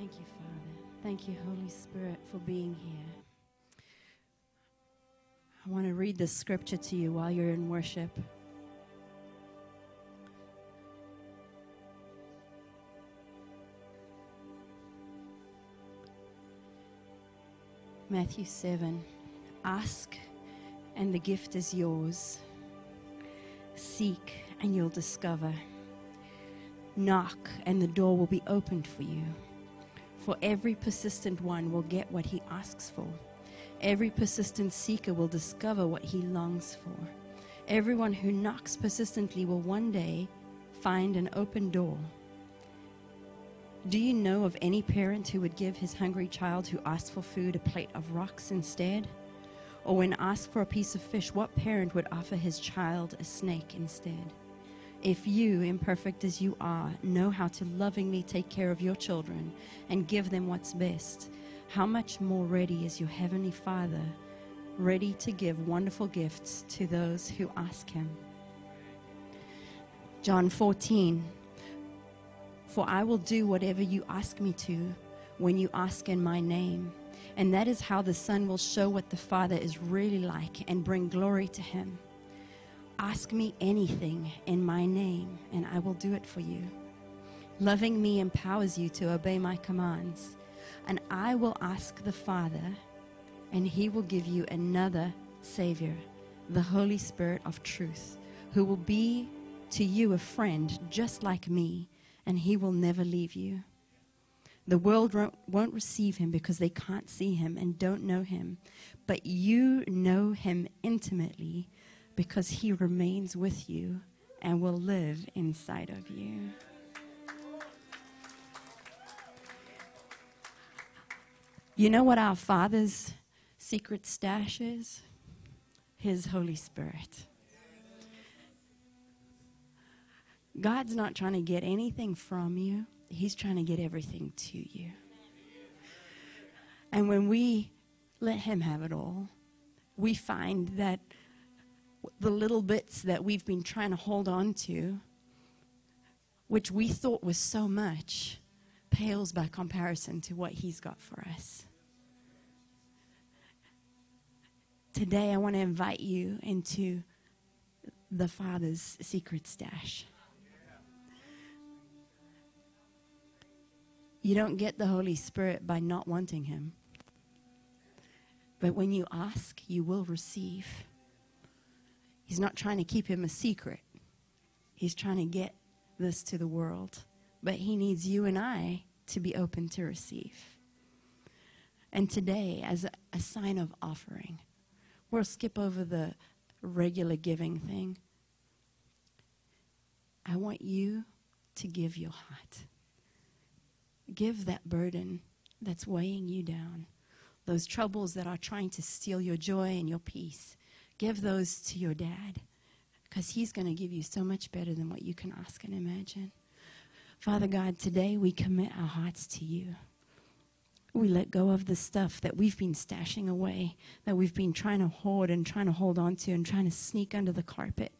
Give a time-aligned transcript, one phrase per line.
[0.00, 1.02] Thank you, Father.
[1.02, 3.84] Thank you, Holy Spirit, for being here.
[5.66, 8.08] I want to read this scripture to you while you're in worship.
[18.08, 19.04] Matthew 7
[19.66, 20.16] Ask,
[20.96, 22.38] and the gift is yours.
[23.74, 25.52] Seek, and you'll discover.
[26.96, 29.24] Knock, and the door will be opened for you.
[30.20, 33.06] For every persistent one will get what he asks for.
[33.80, 37.08] Every persistent seeker will discover what he longs for.
[37.66, 40.28] Everyone who knocks persistently will one day
[40.82, 41.96] find an open door.
[43.88, 47.22] Do you know of any parent who would give his hungry child who asked for
[47.22, 49.08] food a plate of rocks instead?
[49.86, 53.24] Or when asked for a piece of fish, what parent would offer his child a
[53.24, 54.32] snake instead?
[55.02, 59.50] If you, imperfect as you are, know how to lovingly take care of your children
[59.88, 61.30] and give them what's best,
[61.68, 64.02] how much more ready is your Heavenly Father,
[64.76, 68.10] ready to give wonderful gifts to those who ask Him?
[70.20, 71.24] John 14
[72.66, 74.94] For I will do whatever you ask me to
[75.38, 76.92] when you ask in my name.
[77.38, 80.84] And that is how the Son will show what the Father is really like and
[80.84, 81.98] bring glory to Him.
[83.02, 86.60] Ask me anything in my name, and I will do it for you.
[87.58, 90.36] Loving me empowers you to obey my commands.
[90.86, 92.76] And I will ask the Father,
[93.52, 95.96] and he will give you another Savior,
[96.50, 98.18] the Holy Spirit of truth,
[98.52, 99.30] who will be
[99.70, 101.88] to you a friend just like me,
[102.26, 103.64] and he will never leave you.
[104.68, 105.14] The world
[105.48, 108.58] won't receive him because they can't see him and don't know him.
[109.06, 111.70] But you know him intimately
[112.16, 114.00] because he remains with you
[114.42, 116.50] and will live inside of you.
[121.76, 123.14] You know what our Father's
[123.56, 125.02] secret stash is?
[125.96, 127.26] His Holy Spirit.
[130.60, 134.90] God's not trying to get anything from you, He's trying to get everything to you.
[136.92, 137.72] And when we
[138.20, 139.28] let Him have it all,
[139.96, 141.00] we find that
[142.20, 145.00] the little bits that we've been trying to hold on to,
[146.48, 148.40] which we thought was so much,
[148.90, 151.66] pales by comparison to what He's got for us.
[154.92, 157.02] Today, I want to invite you into
[158.10, 160.06] the Father's secret stash.
[164.22, 166.72] You don't get the Holy Spirit by not wanting Him.
[168.58, 170.66] But when you ask, you will receive.
[172.30, 173.80] He's not trying to keep him a secret.
[174.76, 175.52] He's trying to get
[175.98, 177.00] this to the world.
[177.42, 180.38] But he needs you and I to be open to receive.
[181.92, 184.38] And today, as a, a sign of offering,
[185.10, 186.14] we'll skip over the
[186.62, 187.98] regular giving thing.
[190.24, 191.06] I want you
[191.56, 192.58] to give your heart.
[194.14, 195.22] Give that burden
[195.60, 196.86] that's weighing you down,
[197.46, 200.56] those troubles that are trying to steal your joy and your peace.
[201.00, 202.42] Give those to your dad
[203.04, 205.72] because he's going to give you so much better than what you can ask and
[205.72, 206.30] imagine.
[207.18, 209.76] Father God, today we commit our hearts to you.
[210.92, 214.80] We let go of the stuff that we've been stashing away, that we've been trying
[214.80, 217.92] to hoard and trying to hold on to and trying to sneak under the carpet.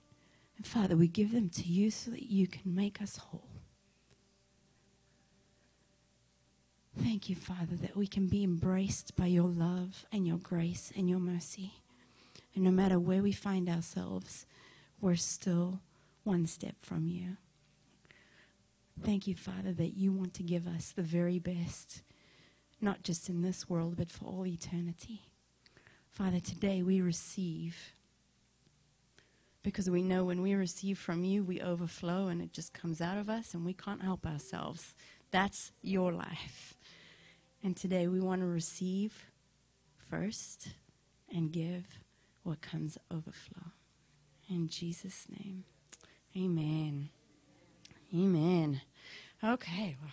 [0.58, 3.48] And Father, we give them to you so that you can make us whole.
[7.02, 11.08] Thank you, Father, that we can be embraced by your love and your grace and
[11.08, 11.72] your mercy.
[12.54, 14.46] And no matter where we find ourselves,
[15.00, 15.80] we're still
[16.24, 17.36] one step from you.
[19.02, 22.02] Thank you, Father, that you want to give us the very best,
[22.80, 25.22] not just in this world, but for all eternity.
[26.10, 27.94] Father, today we receive
[29.62, 33.18] because we know when we receive from you, we overflow and it just comes out
[33.18, 34.94] of us and we can't help ourselves.
[35.30, 36.74] That's your life.
[37.62, 39.26] And today we want to receive
[39.96, 40.68] first
[41.30, 41.84] and give
[42.42, 43.72] what comes overflow.
[44.48, 45.65] In Jesus' name,
[46.37, 47.10] amen.
[48.15, 48.81] Amen.
[49.42, 50.10] Okay, well,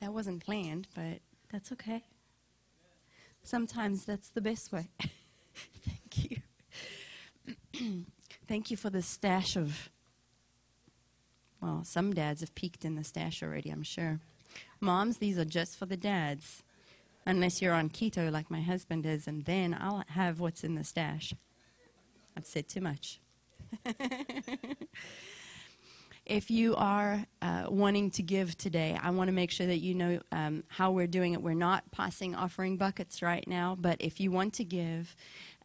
[0.00, 1.20] that wasn't planned, but
[1.50, 2.04] that's okay.
[3.42, 4.90] Sometimes that's the best way.
[5.84, 8.04] Thank you.
[8.46, 9.90] Thank you for the stash of,
[11.60, 14.20] well, some dads have peeked in the stash already, I'm sure.
[14.80, 16.62] Moms, these are just for the dads
[17.26, 20.84] unless you're on keto like my husband is, and then I'll have what's in the
[20.84, 21.34] stash.
[22.36, 23.20] I've said too much.
[26.26, 29.94] if you are uh, wanting to give today, I want to make sure that you
[29.94, 31.42] know um, how we're doing it.
[31.42, 35.14] We're not passing offering buckets right now, but if you want to give,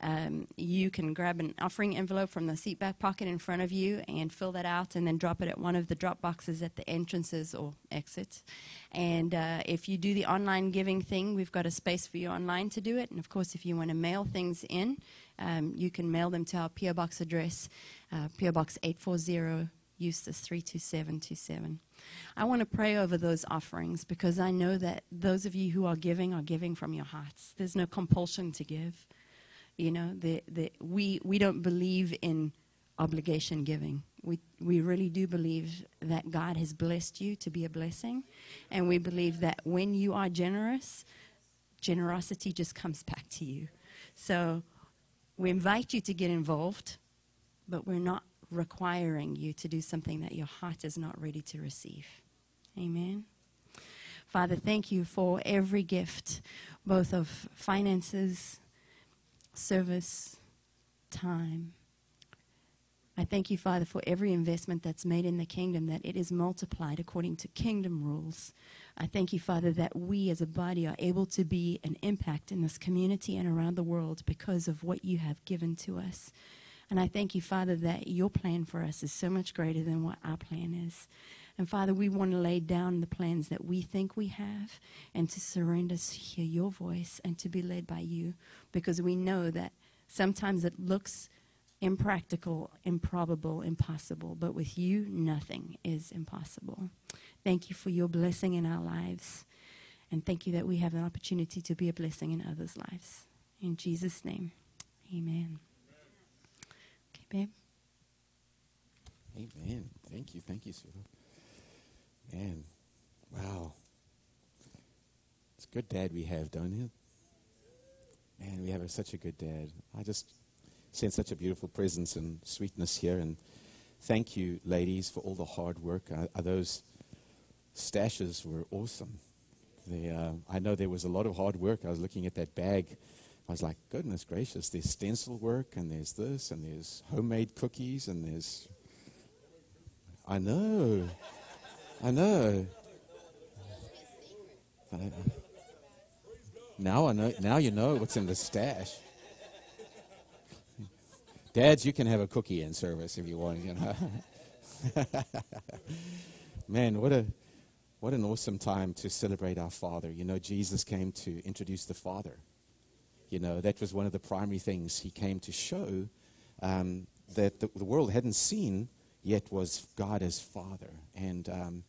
[0.01, 3.71] um, you can grab an offering envelope from the seat back pocket in front of
[3.71, 6.61] you and fill that out and then drop it at one of the drop boxes
[6.61, 8.44] at the entrances or exits.
[8.91, 12.29] And uh, if you do the online giving thing, we've got a space for you
[12.29, 13.09] online to do it.
[13.09, 14.97] And of course, if you want to mail things in,
[15.39, 17.69] um, you can mail them to our PO Box address,
[18.11, 19.69] uh, PO Box 840.
[19.99, 21.79] Eustis 32727.
[22.35, 25.85] I want to pray over those offerings because I know that those of you who
[25.85, 27.55] are giving are giving from your hearts.
[27.57, 29.07] There's no compulsion to give.
[29.77, 32.51] You know, the, the, we, we don't believe in
[33.00, 34.03] obligation giving.
[34.24, 38.24] We, we really do believe that God has blessed you to be a blessing.
[38.71, 41.06] And we believe that when you are generous,
[41.79, 43.68] generosity just comes back to you.
[44.15, 44.63] So
[45.38, 46.97] we invite you to get involved,
[47.69, 51.62] but we're not requiring you to do something that your heart is not ready to
[51.62, 52.07] receive.
[52.77, 53.25] Amen.
[54.27, 56.41] Father, thank you for every gift,
[56.85, 58.59] both of finances,
[59.57, 60.38] service,
[61.09, 61.74] time.
[63.19, 66.31] I thank you, Father, for every investment that's made in the kingdom, that it is
[66.31, 68.54] multiplied according to kingdom rules.
[68.95, 72.51] I thank you, Father, that we as a body are able to be an impact
[72.51, 76.31] in this community and around the world because of what you have given to us.
[76.92, 80.04] And I thank you, Father, that your plan for us is so much greater than
[80.04, 81.07] what our plan is.
[81.57, 84.80] And Father, we want to lay down the plans that we think we have
[85.13, 88.36] and to surrender to hear your voice and to be led by you
[88.71, 89.74] because we know that
[90.07, 91.30] sometimes it looks
[91.81, 96.89] impractical, improbable, impossible, but with you, nothing is impossible.
[97.44, 99.45] Thank you for your blessing in our lives.
[100.12, 103.25] And thank you that we have an opportunity to be a blessing in others' lives.
[103.62, 104.51] In Jesus' name,
[105.13, 105.59] amen
[107.13, 107.50] Okay, babe.
[109.36, 109.89] Amen.
[110.09, 110.42] Thank you.
[110.42, 110.89] Thank you, Sue.
[112.33, 112.63] Man,
[113.35, 113.74] wow.
[115.57, 116.89] It's a good dad we have, don't you?
[118.39, 119.71] Man, we have such a good dad.
[119.97, 120.33] I just
[120.91, 123.18] sense such a beautiful presence and sweetness here.
[123.18, 123.38] And
[124.01, 126.03] thank you, ladies, for all the hard work.
[126.15, 126.83] Uh, those
[127.75, 129.19] stashes were awesome.
[129.88, 131.80] They, uh, I know there was a lot of hard work.
[131.85, 132.97] I was looking at that bag
[133.50, 138.09] I was like, goodness gracious, there's stencil work and there's this and there's homemade cookies
[138.09, 138.68] and there's.
[140.27, 141.07] I know.
[142.03, 142.67] I know.
[146.77, 147.33] now I know.
[147.41, 148.95] Now you know what's in the stash.
[151.53, 153.65] Dads, you can have a cookie in service if you want.
[153.65, 153.95] You know.
[156.67, 157.25] Man, what a
[157.99, 160.11] what an awesome time to celebrate our Father.
[160.11, 162.38] You know, Jesus came to introduce the Father.
[163.31, 166.07] You know, that was one of the primary things he came to show
[166.61, 168.88] um, that the, the, world hadn't seen
[169.27, 170.91] yet was God as Father.
[171.13, 171.83] And um,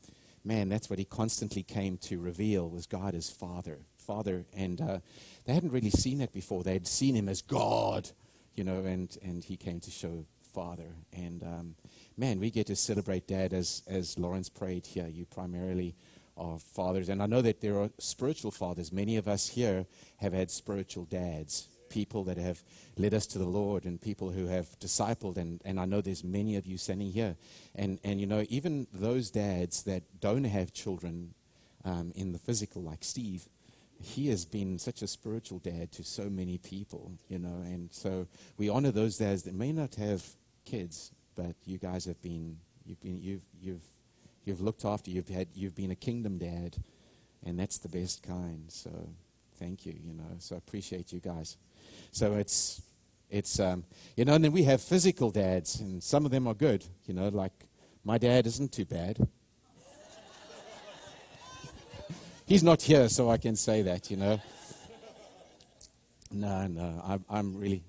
[0.45, 3.79] man, that's what he constantly came to reveal was God as Father.
[3.97, 4.99] Father, and uh,
[5.45, 6.63] they hadn't really seen that before.
[6.63, 8.11] They had seen him as God,
[8.55, 10.95] you know, and, and he came to show Father.
[11.13, 11.75] And um,
[12.17, 15.07] man, we get to celebrate Dad as, as Lawrence prayed here.
[15.07, 15.95] You primarily
[16.37, 17.09] are fathers.
[17.09, 18.93] And I know that there are spiritual fathers.
[18.93, 19.87] Many of us here
[20.17, 22.63] have had spiritual dads, people that have
[22.97, 25.37] led us to the Lord and people who have discipled.
[25.37, 27.37] And, and I know there's many of you standing here.
[27.75, 31.35] And, and you know, even those dads that don't have children
[31.85, 33.49] um, in the physical, like Steve,
[34.01, 37.63] he has been such a spiritual dad to so many people, you know.
[37.65, 40.25] And so we honor those dads that may not have
[40.65, 43.83] kids, but you guys have been, you've been, you've, you've
[44.49, 46.77] you've looked after, you've had, you've been a kingdom dad,
[47.45, 48.65] and that's the best kind.
[48.69, 48.91] So
[49.57, 50.37] thank you, you know.
[50.39, 51.59] So I appreciate you guys.
[52.11, 52.83] So it's,
[53.31, 53.85] it's, um,
[54.17, 57.15] you know, and then we have physical dads, and some of them are good, you
[57.15, 57.53] know, like
[58.05, 59.29] my dad isn't too bad.
[62.47, 64.41] He's not here, so I can say that, you know.
[66.31, 67.85] No, no, I'm, I'm really,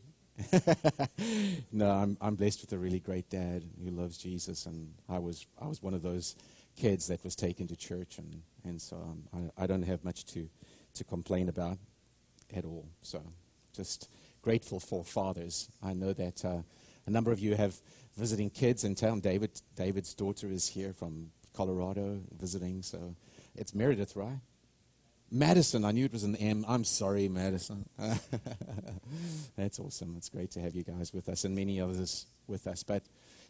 [1.72, 5.48] no, I'm, I'm blessed with a really great dad who loves Jesus, and I was,
[5.62, 6.36] I was one of those
[6.76, 10.26] kids that was taken to church, and, and so um, I, I don't have much
[10.28, 10.50] to,
[10.96, 11.78] to complain about
[12.54, 12.88] at all.
[13.02, 13.22] So
[13.80, 14.10] just
[14.42, 15.70] grateful for fathers.
[15.82, 16.64] I know that uh,
[17.08, 17.76] a number of you have
[18.18, 19.22] visiting kids in town.
[19.22, 23.16] David, David's daughter is here from Colorado visiting, so
[23.56, 24.42] it's Meredith, right?
[25.32, 26.66] Madison, I knew it was an M.
[26.68, 27.88] I'm sorry, Madison.
[29.56, 30.16] That's awesome.
[30.18, 32.84] It's great to have you guys with us and many others with us.
[32.84, 33.04] But,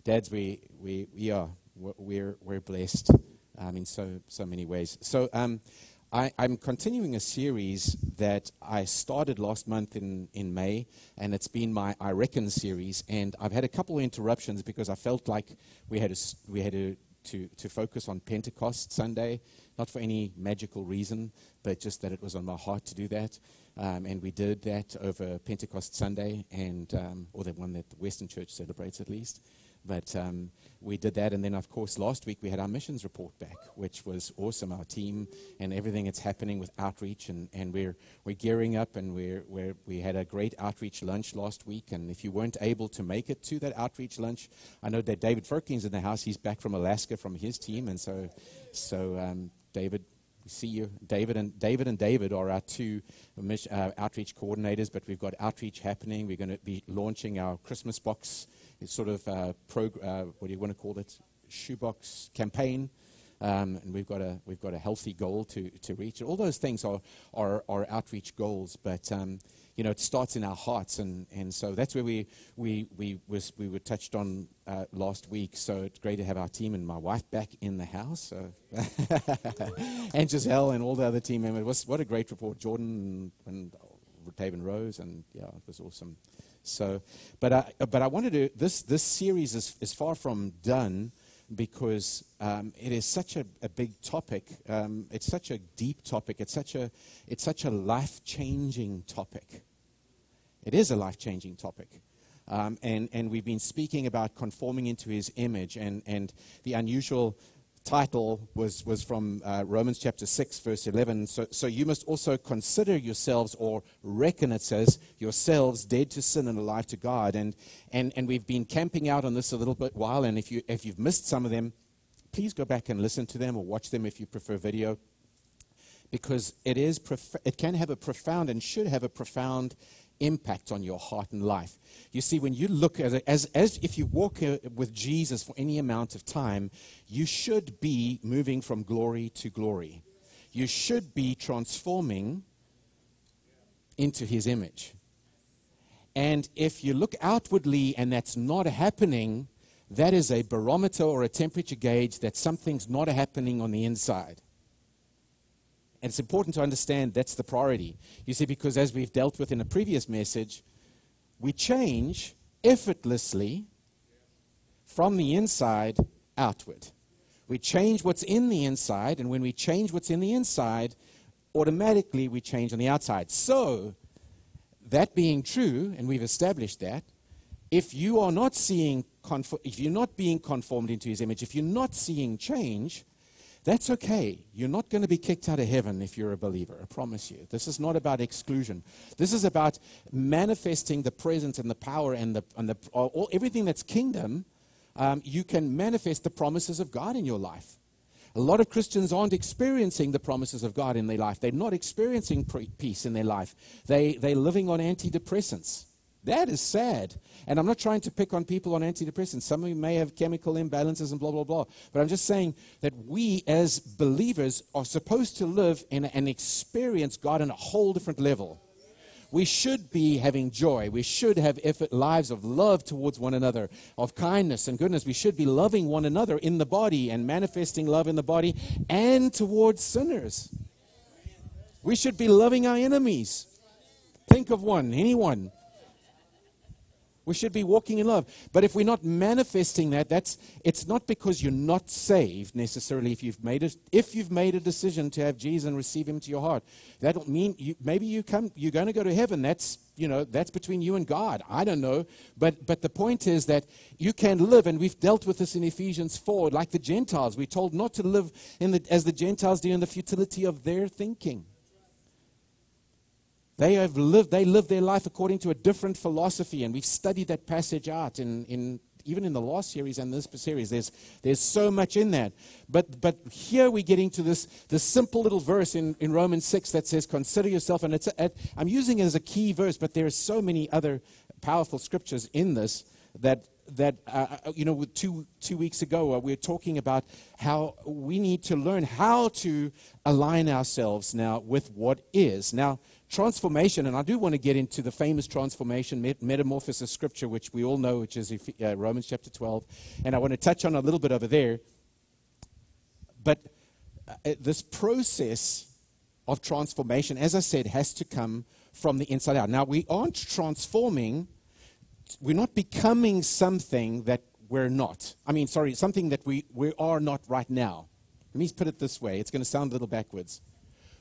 [0.03, 1.50] dads, we, we, we are.
[1.75, 3.09] We're, we're blessed
[3.57, 5.00] um, in so, so many ways.
[5.01, 5.62] So, um,
[6.11, 10.87] I, am continuing a series that I started last month in, in May,
[11.19, 13.03] and it's been my I Reckon series.
[13.07, 15.55] And I've had a couple of interruptions because I felt like
[15.87, 19.41] we had to, we had to to, to focus on Pentecost Sunday,
[19.77, 21.31] not for any magical reason,
[21.63, 23.37] but just that it was on my heart to do that.
[23.77, 27.97] Um, and we did that over Pentecost Sunday, and um, or the one that the
[27.97, 29.41] Western Church celebrates at least.
[29.89, 33.03] But um, we did that, and then of course last week we had our missions
[33.03, 34.72] report back, which was awesome.
[34.72, 35.27] Our team
[35.60, 39.75] and everything that's happening with outreach, and, and we're we're gearing up, and we're, we're
[39.88, 41.91] we had a great outreach lunch last week.
[41.91, 44.48] And if you weren't able to make it to that outreach lunch,
[44.84, 46.22] I know that David Firkins in the house.
[46.22, 48.29] He's back from Alaska from his team, and so
[48.72, 50.05] so um, David
[50.46, 50.91] see you.
[51.05, 53.01] David and David and David are our two
[53.39, 56.27] uh, outreach coordinators, but we've got outreach happening.
[56.27, 58.48] We're going to be launching our Christmas box
[58.86, 61.19] sort of uh, prog- uh, what do you want to call it?
[61.48, 62.89] Shoebox campaign.
[63.41, 66.21] Um, and we've got a we've got a healthy goal to, to reach.
[66.21, 67.00] All those things are
[67.33, 69.39] are, are outreach goals, but um,
[69.77, 73.17] you know, it starts in our hearts, and, and so that's where we we we
[73.29, 75.51] was we were touched on uh, last week.
[75.53, 78.51] So it's great to have our team and my wife back in the house, so
[80.13, 81.88] and Giselle and all the other team members.
[81.88, 83.75] What a great report, Jordan and, and
[84.36, 86.17] David Rose, and yeah, it was awesome.
[86.69, 87.01] So,
[87.39, 91.11] but I, but I wanted to this this series is is far from done
[91.55, 94.45] because um, it is such a, a big topic.
[94.67, 96.38] Um, it's such a deep topic.
[96.39, 96.91] It's such a
[97.27, 99.63] it's such a life changing topic.
[100.63, 102.01] It is a life changing topic.
[102.49, 106.33] Um, and, and we've been speaking about conforming into his image and, and
[106.63, 107.38] the unusual
[107.83, 111.27] title was, was from uh, Romans chapter 6, verse 11.
[111.27, 116.48] So, so you must also consider yourselves, or reckon it says, yourselves dead to sin
[116.48, 117.36] and alive to God.
[117.36, 117.55] And,
[117.91, 120.24] and, and we've been camping out on this a little bit while.
[120.24, 121.74] And if, you, if you've missed some of them,
[122.31, 124.98] please go back and listen to them or watch them if you prefer video.
[126.12, 129.75] Because it, is prof- it can have a profound and should have a profound
[130.19, 131.77] impact on your heart and life.
[132.11, 135.43] You see, when you look at it, as, as if you walk uh, with Jesus
[135.43, 136.71] for any amount of time,
[137.07, 140.03] you should be moving from glory to glory.
[140.51, 142.43] You should be transforming
[143.97, 144.93] into his image.
[146.15, 149.47] And if you look outwardly and that's not happening,
[149.91, 154.41] that is a barometer or a temperature gauge that something's not happening on the inside.
[156.01, 157.97] And it's important to understand that's the priority.
[158.25, 160.63] You see, because as we've dealt with in a previous message,
[161.39, 163.65] we change effortlessly
[164.85, 165.97] from the inside
[166.37, 166.87] outward.
[167.47, 170.95] We change what's in the inside, and when we change what's in the inside,
[171.55, 173.31] automatically we change on the outside.
[173.31, 173.95] So,
[174.89, 177.03] that being true, and we've established that,
[177.71, 179.05] if you are not seeing,
[179.63, 183.05] if you're not being conformed into his image, if you're not seeing change,
[183.63, 184.45] that's okay.
[184.53, 186.79] You're not going to be kicked out of heaven if you're a believer.
[186.81, 187.45] I promise you.
[187.49, 188.83] This is not about exclusion.
[189.17, 189.77] This is about
[190.11, 194.45] manifesting the presence and the power and, the, and the, all, everything that's kingdom.
[194.95, 197.77] Um, you can manifest the promises of God in your life.
[198.35, 201.39] A lot of Christians aren't experiencing the promises of God in their life.
[201.39, 202.45] They're not experiencing
[202.77, 203.55] peace in their life.
[203.87, 205.85] They, they're living on antidepressants.
[206.25, 207.15] That is sad.
[207.47, 209.43] And I'm not trying to pick on people on antidepressants.
[209.43, 211.65] Some of you may have chemical imbalances and blah, blah, blah.
[211.93, 217.17] But I'm just saying that we as believers are supposed to live in and experience
[217.17, 218.61] God on a whole different level.
[219.31, 220.89] We should be having joy.
[220.89, 225.05] We should have effort, lives of love towards one another, of kindness and goodness.
[225.05, 228.55] We should be loving one another in the body and manifesting love in the body
[228.89, 230.49] and towards sinners.
[231.83, 233.45] We should be loving our enemies.
[234.27, 235.51] Think of one, anyone
[237.29, 238.25] we should be walking in love.
[238.51, 243.12] But if we're not manifesting that, that's it's not because you're not saved necessarily.
[243.12, 246.19] If you've made a, if you've made a decision to have Jesus and receive Him
[246.21, 246.63] to your heart,
[247.01, 249.43] that don't mean you, maybe you come you're going to go to heaven.
[249.43, 251.43] That's you know that's between you and God.
[251.48, 252.07] I don't know.
[252.36, 253.65] But but the point is that
[254.00, 256.50] you can live, and we've dealt with this in Ephesians four.
[256.50, 259.81] Like the Gentiles, we're told not to live in the, as the Gentiles do in
[259.81, 261.45] the futility of their thinking.
[263.59, 267.27] They have lived, they live their life according to a different philosophy, and we've studied
[267.27, 270.69] that passage out in, in even in the last series and this series.
[270.69, 270.91] There's,
[271.23, 272.31] there's so much in that.
[272.69, 276.71] But, but here we're getting to this, this simple little verse in, in Romans 6
[276.71, 277.83] that says, Consider yourself.
[277.83, 280.71] And it's a, I'm using it as a key verse, but there are so many
[280.71, 281.01] other
[281.41, 282.85] powerful scriptures in this
[283.19, 283.45] that
[283.75, 287.03] that uh, uh you know two two weeks ago uh, we were talking about
[287.38, 289.71] how we need to learn how to
[290.05, 294.81] align ourselves now with what is now transformation, and I do want to get into
[294.81, 299.29] the famous transformation, met- metamorphosis scripture, which we all know, which is uh, Romans chapter
[299.29, 299.65] 12.
[300.05, 301.59] And I want to touch on a little bit over there.
[303.23, 303.39] But
[304.07, 305.67] uh, this process
[306.27, 309.49] of transformation, as I said, has to come from the inside out.
[309.49, 311.27] Now, we aren't transforming,
[312.21, 315.15] we're not becoming something that we're not.
[315.27, 317.87] I mean, sorry, something that we, we are not right now.
[318.33, 320.41] Let me put it this way it's going to sound a little backwards.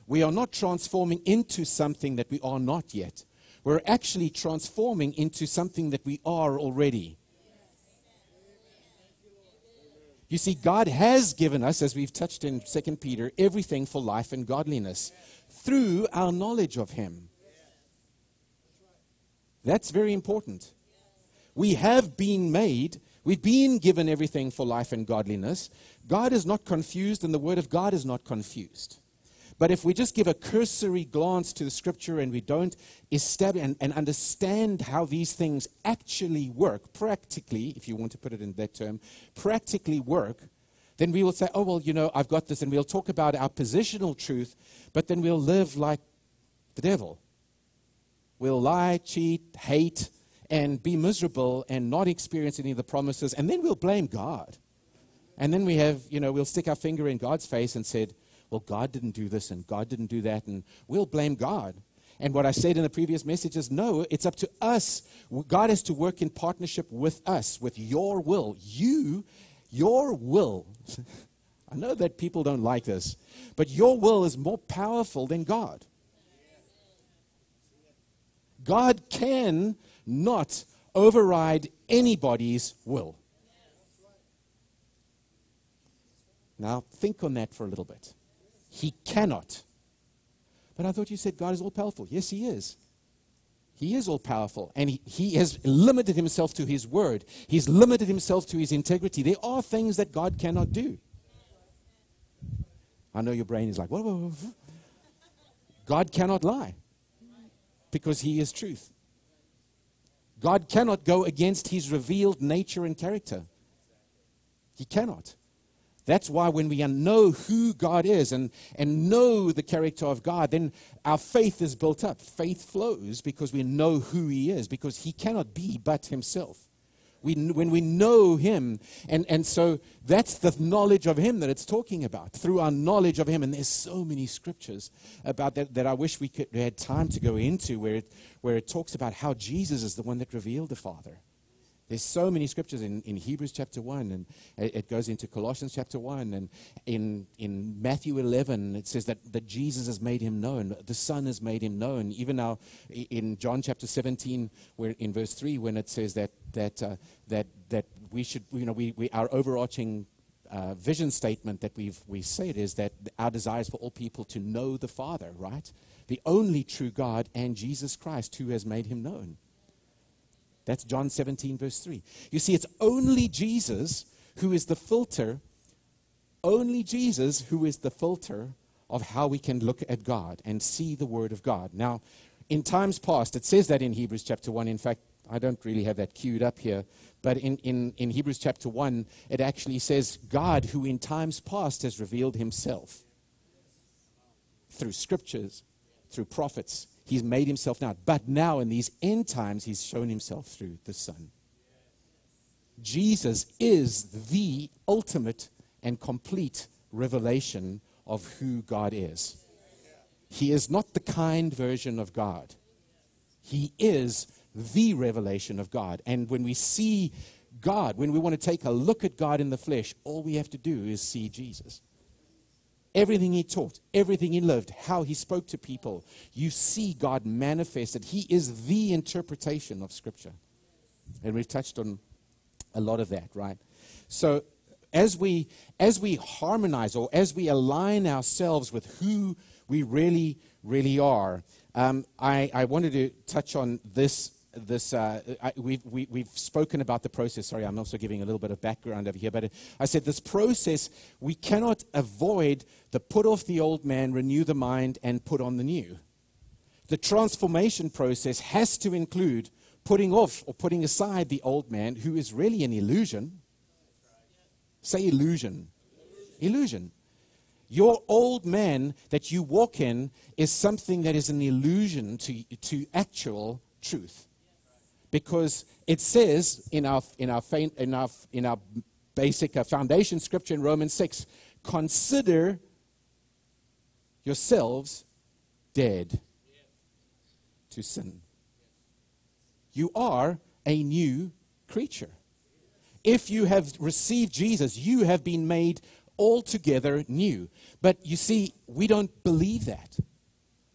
[0.07, 3.25] We are not transforming into something that we are not yet.
[3.63, 7.17] We're actually transforming into something that we are already.
[10.29, 14.31] You see, God has given us, as we've touched in 2 Peter, everything for life
[14.31, 15.11] and godliness
[15.49, 17.29] through our knowledge of Him.
[19.65, 20.71] That's very important.
[21.59, 25.69] We have been made, we've been given everything for life and godliness.
[26.07, 29.01] God is not confused, and the Word of God is not confused.
[29.57, 32.77] But if we just give a cursory glance to the scripture and we don't
[33.11, 38.31] establish and, and, understand how these things actually work, practically, if you want to put
[38.31, 39.01] it in that term,
[39.35, 40.43] practically work,
[40.95, 42.61] then we will say, oh, well, you know, I've got this.
[42.61, 44.55] And we'll talk about our positional truth,
[44.93, 45.99] but then we'll live like
[46.75, 47.19] the devil.
[48.39, 50.09] We'll lie, cheat, hate,
[50.49, 53.33] and be miserable and not experience any of the promises.
[53.33, 54.57] And then we'll blame God.
[55.37, 58.13] And then we have, you know, we'll stick our finger in God's face and said,
[58.49, 61.75] well, God didn't do this and God didn't do that, and we'll blame God.
[62.19, 65.03] And what I said in the previous message is no, it's up to us.
[65.47, 68.57] God has to work in partnership with us, with your will.
[68.59, 69.23] You,
[69.71, 70.67] your will.
[71.71, 73.15] I know that people don't like this,
[73.55, 75.85] but your will is more powerful than God.
[78.63, 79.77] God can
[80.09, 83.15] not override anybody's will.
[86.57, 88.13] Now, think on that for a little bit.
[88.69, 89.63] He cannot.
[90.75, 92.07] But I thought you said God is all powerful.
[92.09, 92.77] Yes, He is.
[93.75, 94.73] He is all powerful.
[94.75, 99.23] And he, he has limited Himself to His word, He's limited Himself to His integrity.
[99.23, 100.97] There are things that God cannot do.
[103.15, 104.53] I know your brain is like, whoa, whoa, whoa.
[105.85, 106.75] God cannot lie
[107.91, 108.91] because He is truth.
[110.39, 113.43] God cannot go against His revealed nature and character.
[114.75, 115.35] He cannot.
[116.05, 120.51] That's why when we know who God is and, and know the character of God,
[120.51, 120.71] then
[121.05, 122.21] our faith is built up.
[122.21, 126.68] Faith flows because we know who He is, because He cannot be but Himself.
[127.21, 131.65] We, when we know Him, and, and so that's the knowledge of Him that it's
[131.65, 133.43] talking about, through our knowledge of Him.
[133.43, 134.91] And there's so many scriptures
[135.25, 138.13] about that that I wish we could we had time to go into, where it,
[138.41, 141.19] where it talks about how Jesus is the one that revealed the Father.
[141.89, 144.25] There's so many scriptures in, in Hebrews chapter 1, and
[144.57, 146.49] it goes into Colossians chapter 1, and
[146.85, 151.25] in, in Matthew 11, it says that, that Jesus has made him known, the Son
[151.25, 152.11] has made him known.
[152.11, 156.83] Even now in John chapter 17, where in verse 3, when it says that, that,
[156.83, 156.95] uh,
[157.27, 160.05] that, that we should, you know, we, we, our overarching
[160.51, 164.25] uh, vision statement that we've we said is that our desire is for all people
[164.25, 165.71] to know the Father, right?
[166.07, 169.37] The only true God and Jesus Christ who has made him known.
[170.69, 172.03] That's John 17, verse 3.
[172.29, 174.05] You see, it's only Jesus
[174.37, 175.39] who is the filter,
[176.43, 178.49] only Jesus who is the filter
[178.87, 181.71] of how we can look at God and see the Word of God.
[181.73, 182.01] Now,
[182.49, 184.67] in times past, it says that in Hebrews chapter 1.
[184.67, 186.85] In fact, I don't really have that queued up here,
[187.23, 191.81] but in, in, in Hebrews chapter 1, it actually says, God, who in times past
[191.81, 192.99] has revealed himself
[194.69, 195.63] through scriptures,
[196.11, 197.97] through prophets, He's made himself known.
[198.05, 201.31] But now, in these end times, he's shown himself through the Son.
[202.81, 205.49] Jesus is the ultimate
[205.81, 209.43] and complete revelation of who God is.
[210.29, 212.55] He is not the kind version of God,
[213.41, 216.01] He is the revelation of God.
[216.05, 217.11] And when we see
[217.61, 220.35] God, when we want to take a look at God in the flesh, all we
[220.35, 221.81] have to do is see Jesus.
[222.95, 228.05] Everything he taught, everything he lived, how he spoke to people, you see God manifested.
[228.05, 230.33] He is the interpretation of Scripture.
[231.23, 231.99] And we've touched on
[232.73, 233.57] a lot of that, right?
[234.07, 234.43] So
[234.91, 235.47] as we
[235.79, 241.43] as we harmonize or as we align ourselves with who we really, really are,
[241.75, 246.37] um, I, I wanted to touch on this this uh, I, we've, we, we have
[246.37, 247.47] spoken about the process.
[247.47, 250.19] Sorry i'm also giving a little bit of background over here but i said this
[250.19, 255.41] process we cannot avoid the put off the old man renew the mind and put
[255.41, 255.99] on the new.
[256.87, 259.49] The transformation process has to include
[259.83, 263.41] putting off or putting aside the old man who is really an illusion.
[264.81, 265.67] Say illusion.
[266.39, 266.91] Illusion.
[267.67, 272.87] Your old man that you walk in is something that is an illusion to, to
[272.93, 274.28] actual truth
[275.11, 278.59] because it says in our, in our, in our, in our
[279.15, 281.25] basic uh, foundation scripture in Romans 6
[281.63, 282.59] consider
[284.23, 285.05] yourselves
[285.73, 286.19] dead
[287.71, 288.21] to sin.
[289.73, 291.31] You are a new
[291.67, 292.09] creature.
[293.03, 295.81] If you have received Jesus, you have been made
[296.17, 297.49] altogether new.
[297.81, 299.97] But you see, we don't believe that.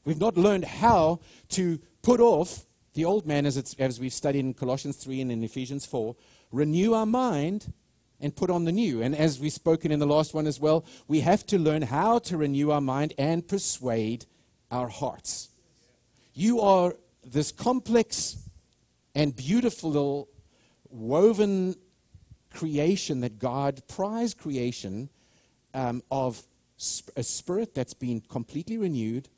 [0.05, 1.21] We've not learned how
[1.51, 5.45] to put off the old man, as, as we've studied in Colossians 3 and in
[5.45, 6.17] Ephesians 4,
[6.53, 7.73] renew our mind
[8.21, 9.03] and put on the new.
[9.03, 12.21] And as we've spoken in the last one as well, we have to learn how
[12.21, 14.27] to renew our mind and persuade
[14.71, 15.51] our hearts.
[16.33, 18.49] You are this complex
[19.15, 20.29] and beautiful
[20.89, 21.75] woven
[22.53, 25.11] creation that God prized creation
[25.75, 26.43] um, of
[26.79, 29.29] sp- a spirit that's been completely renewed,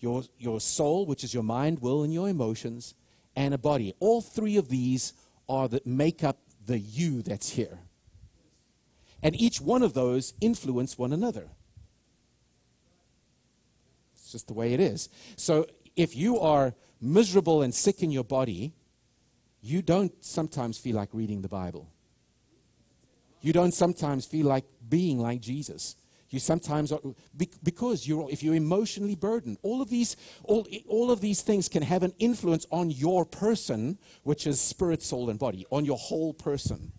[0.00, 2.94] your, your soul, which is your mind, will, and your emotions,
[3.34, 3.94] and a body.
[4.00, 5.12] All three of these
[5.48, 7.78] are that make up the you that's here.
[9.22, 11.48] And each one of those influence one another.
[14.14, 15.08] It's just the way it is.
[15.36, 18.72] So if you are miserable and sick in your body,
[19.60, 21.88] you don't sometimes feel like reading the Bible.
[23.40, 25.96] You don't sometimes feel like being like Jesus.
[26.30, 27.00] You sometimes are,
[27.62, 31.82] because you're, if you're emotionally burdened, all of these, all, all of these things can
[31.82, 36.34] have an influence on your person, which is spirit, soul, and body, on your whole
[36.34, 36.92] person.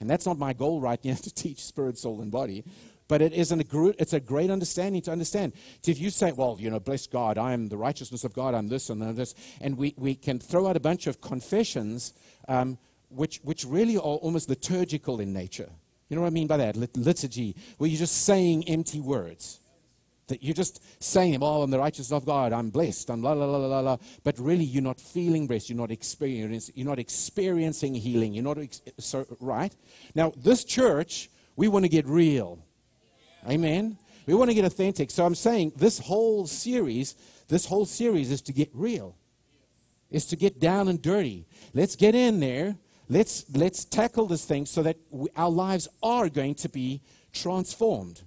[0.00, 2.64] And that's not my goal right now to teach spirit, soul, and body.
[3.08, 3.64] But it is an,
[3.98, 5.54] it's a great understanding to understand.
[5.86, 8.68] If you say, well, you know, bless God, I am the righteousness of God, I'm
[8.68, 12.12] this and this, and we, we can throw out a bunch of confessions
[12.48, 12.76] um,
[13.08, 15.70] which, which really are almost liturgical in nature.
[16.08, 16.76] You know what I mean by that?
[16.76, 19.60] Lit- liturgy, where you're just saying empty words.
[20.28, 23.32] That you're just saying them, oh, I'm the righteousness of God, I'm blessed, I'm la
[23.32, 23.96] la la la la.
[24.24, 28.58] But really, you're not feeling blessed, you're not experiencing, you're not experiencing healing, you're not,
[28.58, 29.74] ex- so, right?
[30.14, 32.58] Now, this church, we want to get real.
[33.48, 33.96] Amen?
[34.26, 35.10] We want to get authentic.
[35.10, 37.14] So I'm saying this whole series,
[37.48, 39.16] this whole series is to get real,
[40.10, 41.46] is to get down and dirty.
[41.72, 42.76] Let's get in there
[43.08, 48.22] let's, let's tackle this thing so that we, our lives are going to be transformed.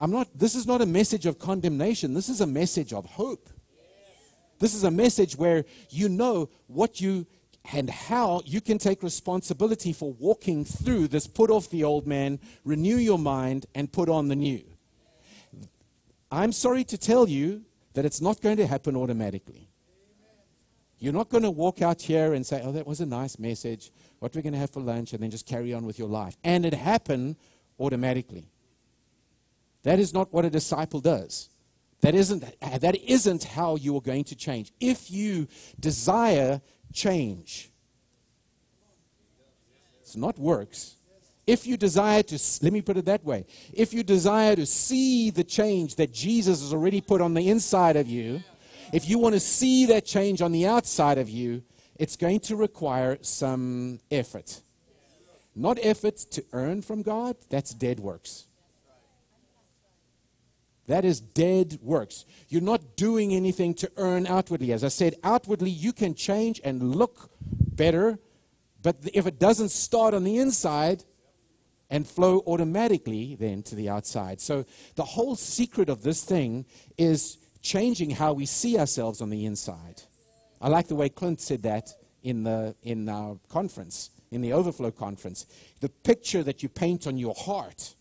[0.00, 2.14] I'm not, this is not a message of condemnation.
[2.14, 3.48] This is a message of hope.
[4.58, 7.26] This is a message where you know what you
[7.72, 12.38] and how you can take responsibility for walking through this put off the old man,
[12.64, 14.62] renew your mind, and put on the new.
[16.30, 17.62] I'm sorry to tell you
[17.94, 19.68] that it's not going to happen automatically.
[20.98, 23.90] You're not going to walk out here and say, Oh, that was a nice message
[24.18, 26.36] what we're going to have for lunch, and then just carry on with your life.
[26.42, 27.36] And it happened
[27.78, 28.48] automatically.
[29.82, 31.48] That is not what a disciple does.
[32.00, 34.72] That isn't, that isn't how you are going to change.
[34.80, 35.48] If you
[35.78, 36.60] desire
[36.92, 37.70] change,
[40.00, 40.96] it's not works.
[41.46, 45.30] If you desire to, let me put it that way, if you desire to see
[45.30, 48.42] the change that Jesus has already put on the inside of you,
[48.92, 51.62] if you want to see that change on the outside of you,
[51.98, 54.60] it's going to require some effort.
[55.54, 58.46] Not effort to earn from God, that's dead works.
[60.86, 62.24] That is dead works.
[62.48, 64.72] You're not doing anything to earn outwardly.
[64.72, 68.18] As I said, outwardly you can change and look better,
[68.82, 71.04] but if it doesn't start on the inside
[71.90, 74.40] and flow automatically then to the outside.
[74.40, 79.44] So the whole secret of this thing is changing how we see ourselves on the
[79.44, 80.02] inside.
[80.66, 81.90] I like the way Clint said that
[82.24, 85.46] in, the, in our conference, in the overflow conference.
[85.78, 87.94] The picture that you paint on your heart.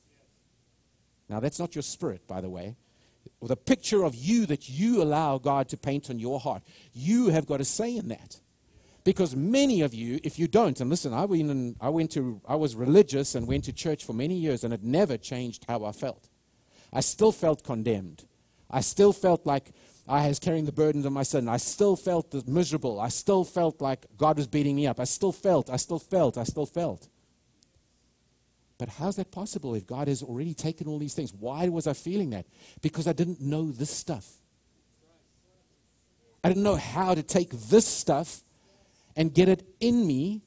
[1.30, 2.75] Now, that's not your spirit, by the way.
[3.39, 6.63] Or the picture of you that you allow God to paint on your heart.
[6.91, 8.39] You have got a say in that.
[9.04, 12.56] Because many of you, if you don't, and listen, I went, I went to, I
[12.56, 15.91] was religious and went to church for many years, and it never changed how I
[15.91, 16.30] felt.
[16.91, 18.25] I still felt condemned.
[18.71, 19.71] I still felt like
[20.08, 21.48] I was carrying the burdens of my sin.
[21.48, 23.00] I still felt miserable.
[23.00, 25.00] I still felt like God was beating me up.
[25.00, 27.08] I still felt, I still felt, I still felt.
[28.78, 31.34] But how's that possible if God has already taken all these things?
[31.34, 32.46] Why was I feeling that?
[32.82, 34.30] Because I didn't know this stuff.
[36.44, 38.41] I didn't know how to take this stuff
[39.15, 40.44] and get it in me,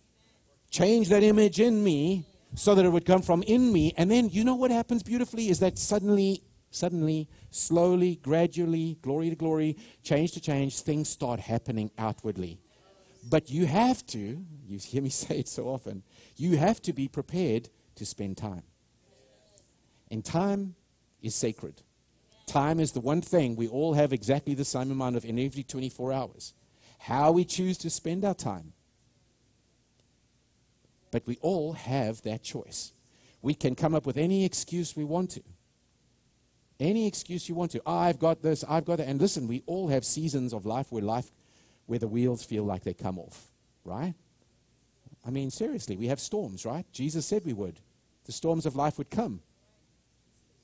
[0.71, 3.93] change that image in me so that it would come from in me.
[3.97, 9.37] And then you know what happens beautifully is that suddenly Suddenly, slowly, gradually, glory to
[9.37, 12.59] glory, change to change, things start happening outwardly.
[13.29, 16.03] But you have to, you hear me say it so often,
[16.37, 18.63] you have to be prepared to spend time.
[20.11, 20.75] And time
[21.23, 21.83] is sacred.
[22.47, 25.63] Time is the one thing we all have exactly the same amount of in every
[25.63, 26.55] 24 hours.
[26.99, 28.73] How we choose to spend our time.
[31.11, 32.93] But we all have that choice.
[33.43, 35.43] We can come up with any excuse we want to.
[36.81, 37.83] Any excuse you want to.
[37.87, 39.09] I've got this, I've got that.
[39.09, 41.31] And listen, we all have seasons of life where life,
[41.87, 43.49] where the wheels feel like they come off,
[43.85, 44.15] right?
[45.27, 46.87] I mean, seriously, we have storms, right?
[46.93, 47.81] Jesus said we would.
[48.27, 49.41] The storms of life would come.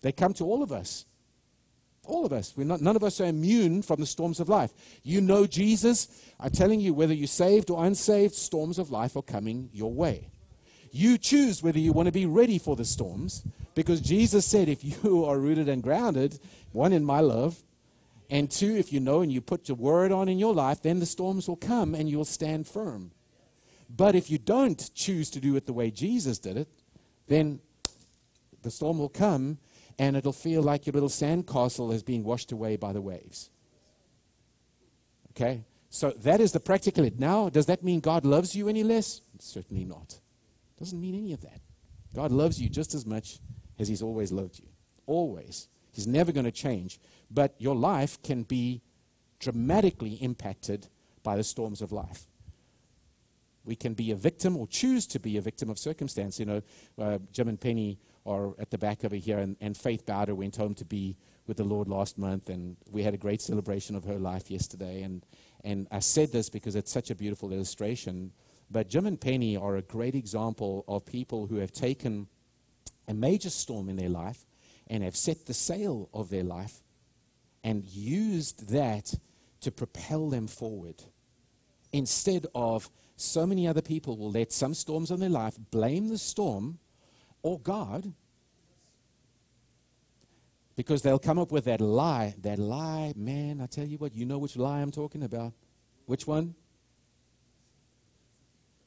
[0.02, 1.04] They come to all of us.
[2.04, 2.52] All of us.
[2.56, 4.72] We're not, none of us are immune from the storms of life.
[5.02, 6.08] You know Jesus.
[6.38, 10.28] I'm telling you, whether you're saved or unsaved, storms of life are coming your way.
[10.92, 13.42] You choose whether you want to be ready for the storms
[13.74, 16.38] because Jesus said, if you are rooted and grounded,
[16.72, 17.62] one, in my love,
[18.30, 21.00] and two, if you know and you put your word on in your life, then
[21.00, 23.10] the storms will come and you'll stand firm.
[23.94, 26.68] But if you don't choose to do it the way Jesus did it,
[27.28, 27.60] then
[28.62, 29.58] the storm will come
[29.98, 33.50] and it'll feel like your little sandcastle is being washed away by the waves.
[35.30, 35.64] Okay?
[35.90, 37.20] So that is the practical it.
[37.20, 39.20] Now, does that mean God loves you any less?
[39.38, 40.18] Certainly not.
[40.78, 41.60] Doesn't mean any of that.
[42.14, 43.38] God loves you just as much
[43.78, 44.68] as He's always loved you.
[45.06, 45.68] Always.
[45.92, 46.98] He's never going to change.
[47.30, 48.82] But your life can be
[49.38, 50.88] dramatically impacted
[51.22, 52.24] by the storms of life.
[53.64, 56.38] We can be a victim or choose to be a victim of circumstance.
[56.38, 56.62] You know,
[56.98, 60.56] uh, Jim and Penny are at the back over here, and, and Faith Bowder went
[60.56, 64.04] home to be with the Lord last month, and we had a great celebration of
[64.04, 65.02] her life yesterday.
[65.02, 65.24] And,
[65.62, 68.32] and I said this because it's such a beautiful illustration.
[68.70, 72.28] But Jim and Penny are a great example of people who have taken
[73.08, 74.44] a major storm in their life
[74.88, 76.82] and have set the sail of their life
[77.62, 79.14] and used that
[79.60, 81.02] to propel them forward.
[81.92, 86.18] Instead of so many other people will let some storms in their life blame the
[86.18, 86.78] storm
[87.42, 88.12] or God
[90.76, 92.34] because they'll come up with that lie.
[92.42, 95.52] That lie, man, I tell you what, you know which lie I'm talking about.
[96.06, 96.54] Which one?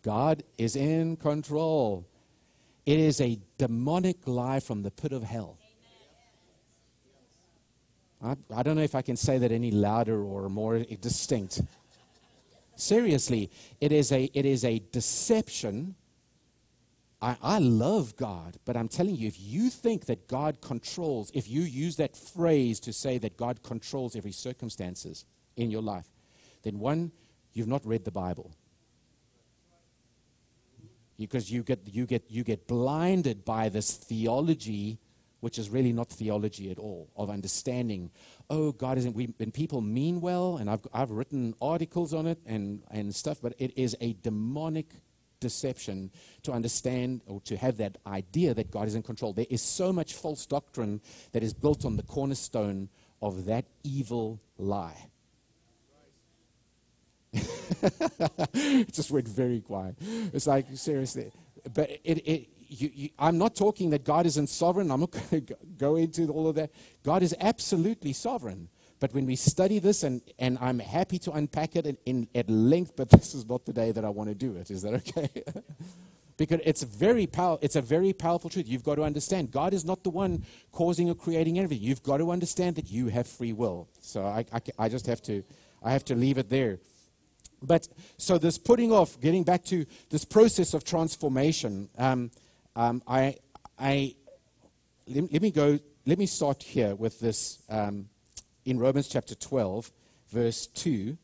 [0.03, 2.05] God is in control.
[2.87, 5.57] It is a demonic lie from the pit of hell.
[8.23, 11.61] I, I don't know if I can say that any louder or more distinct.
[12.77, 15.95] Seriously, it is a, it is a deception.
[17.21, 21.49] I, I love God, but I'm telling you, if you think that God controls, if
[21.49, 25.25] you use that phrase to say that God controls every circumstances
[25.57, 26.07] in your life,
[26.63, 27.11] then one,
[27.51, 28.53] you've not read the Bible.
[31.17, 34.99] Because you get, you get, you get blinded by this theology
[35.39, 38.09] which is really not theology at all, of understanding,
[38.49, 42.39] oh, God isn't, we, and people mean well, and I've, I've written articles on it
[42.45, 44.87] and, and stuff, but it is a demonic
[45.39, 46.09] deception
[46.43, 49.33] to understand or to have that idea that God is in control.
[49.33, 51.01] There is so much false doctrine
[51.33, 52.89] that is built on the cornerstone
[53.21, 55.09] of that evil lie.
[57.33, 59.95] it just went very quiet.
[60.33, 61.31] It's like, seriously.
[61.73, 64.91] But it, it, you, you, I'm not talking that God isn't sovereign.
[64.91, 66.71] I'm not going to go into all of that.
[67.03, 68.69] God is absolutely sovereign.
[68.99, 72.49] But when we study this, and, and I'm happy to unpack it in, in, at
[72.49, 74.71] length, but this is not the day that I want to do it.
[74.71, 75.29] Is that okay?
[76.37, 78.67] because it's very power, it's a very powerful truth.
[78.67, 81.83] You've got to understand God is not the one causing or creating everything.
[81.83, 83.87] You've got to understand that you have free will.
[84.01, 85.43] So I, I, I just have to,
[85.83, 86.79] I have to leave it there.
[87.61, 91.89] But so this putting off, getting back to this process of transformation.
[91.97, 92.31] Um,
[92.75, 93.35] um, I,
[93.79, 94.15] I,
[95.07, 98.09] let, let, me go, let me start here with this um,
[98.65, 99.91] in Romans chapter 12,
[100.29, 101.17] verse 2.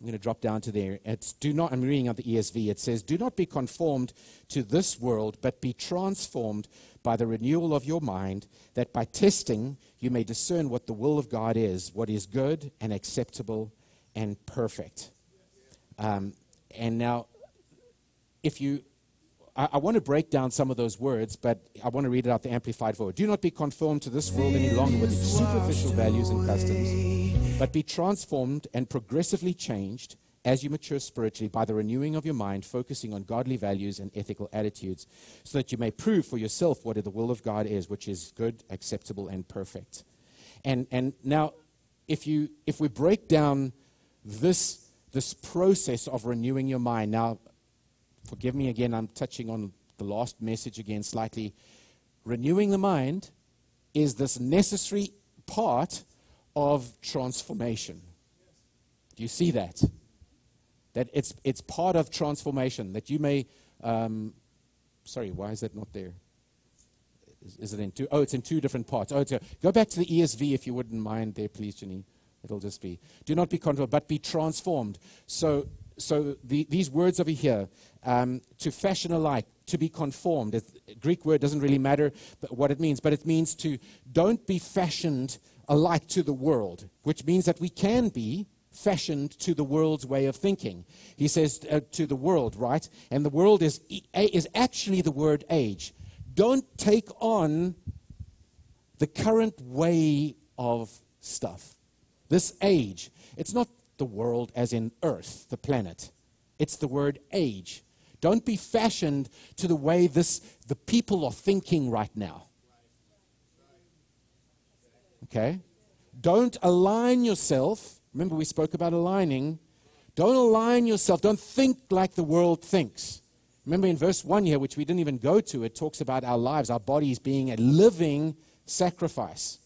[0.00, 1.00] I'm going to drop down to there.
[1.04, 2.70] It's do not, I'm reading out the ESV.
[2.70, 4.12] It says, Do not be conformed
[4.48, 6.68] to this world, but be transformed
[7.02, 11.18] by the renewal of your mind, that by testing you may discern what the will
[11.18, 13.72] of God is, what is good and acceptable
[14.14, 15.10] and perfect.
[15.98, 16.32] Um,
[16.70, 17.26] and now,
[18.42, 18.82] if you
[19.58, 22.26] I, I, want to break down some of those words, but I want to read
[22.26, 23.14] it out the Amplified Version.
[23.14, 27.58] Do not be conformed to this world any longer with its superficial values and customs,
[27.58, 32.34] but be transformed and progressively changed as you mature spiritually by the renewing of your
[32.34, 35.06] mind, focusing on godly values and ethical attitudes,
[35.42, 38.32] so that you may prove for yourself what the will of God is, which is
[38.36, 40.04] good, acceptable, and perfect.
[40.64, 41.54] And, and now,
[42.06, 43.72] if, you, if we break down
[44.24, 47.38] this, this process of renewing your mind, now,
[48.26, 51.54] forgive me again, I'm touching on the last message again slightly.
[52.24, 53.30] Renewing the mind
[53.94, 55.10] is this necessary
[55.46, 56.04] part
[56.54, 58.00] of transformation.
[59.16, 59.82] Do you see that?
[60.92, 63.46] That it's, it's part of transformation, that you may.
[63.82, 64.34] Um,
[65.04, 66.12] sorry, why is that not there?
[67.44, 68.08] Is, is, it in two?
[68.10, 69.12] Oh, it's in two different parts.
[69.12, 72.04] Oh, a, go back to the ESV if you wouldn't mind there, please, Janine.
[72.44, 73.00] It'll just be.
[73.24, 74.98] Do not be conformed, but be transformed.
[75.26, 77.68] So so the, these words over here,
[78.04, 80.52] um, to fashion alike, to be conformed.
[80.52, 80.62] The
[81.00, 82.12] Greek word doesn't really matter
[82.48, 83.78] what it means, but it means to
[84.10, 89.54] don't be fashioned alike to the world, which means that we can be fashioned to
[89.54, 90.84] the world's way of thinking.
[91.16, 92.88] He says uh, to the world, right?
[93.10, 93.80] And the world is,
[94.14, 95.92] is actually the word age.
[96.32, 97.74] Don't take on
[98.98, 101.77] the current way of stuff.
[102.28, 106.10] This age, it's not the world as in earth, the planet.
[106.58, 107.82] It's the word age.
[108.20, 112.48] Don't be fashioned to the way this the people are thinking right now.
[115.24, 115.60] Okay?
[116.20, 118.00] Don't align yourself.
[118.12, 119.58] Remember, we spoke about aligning.
[120.14, 121.20] Don't align yourself.
[121.20, 123.22] Don't think like the world thinks.
[123.64, 126.38] Remember in verse 1 here, which we didn't even go to, it talks about our
[126.38, 129.58] lives, our bodies being a living sacrifice.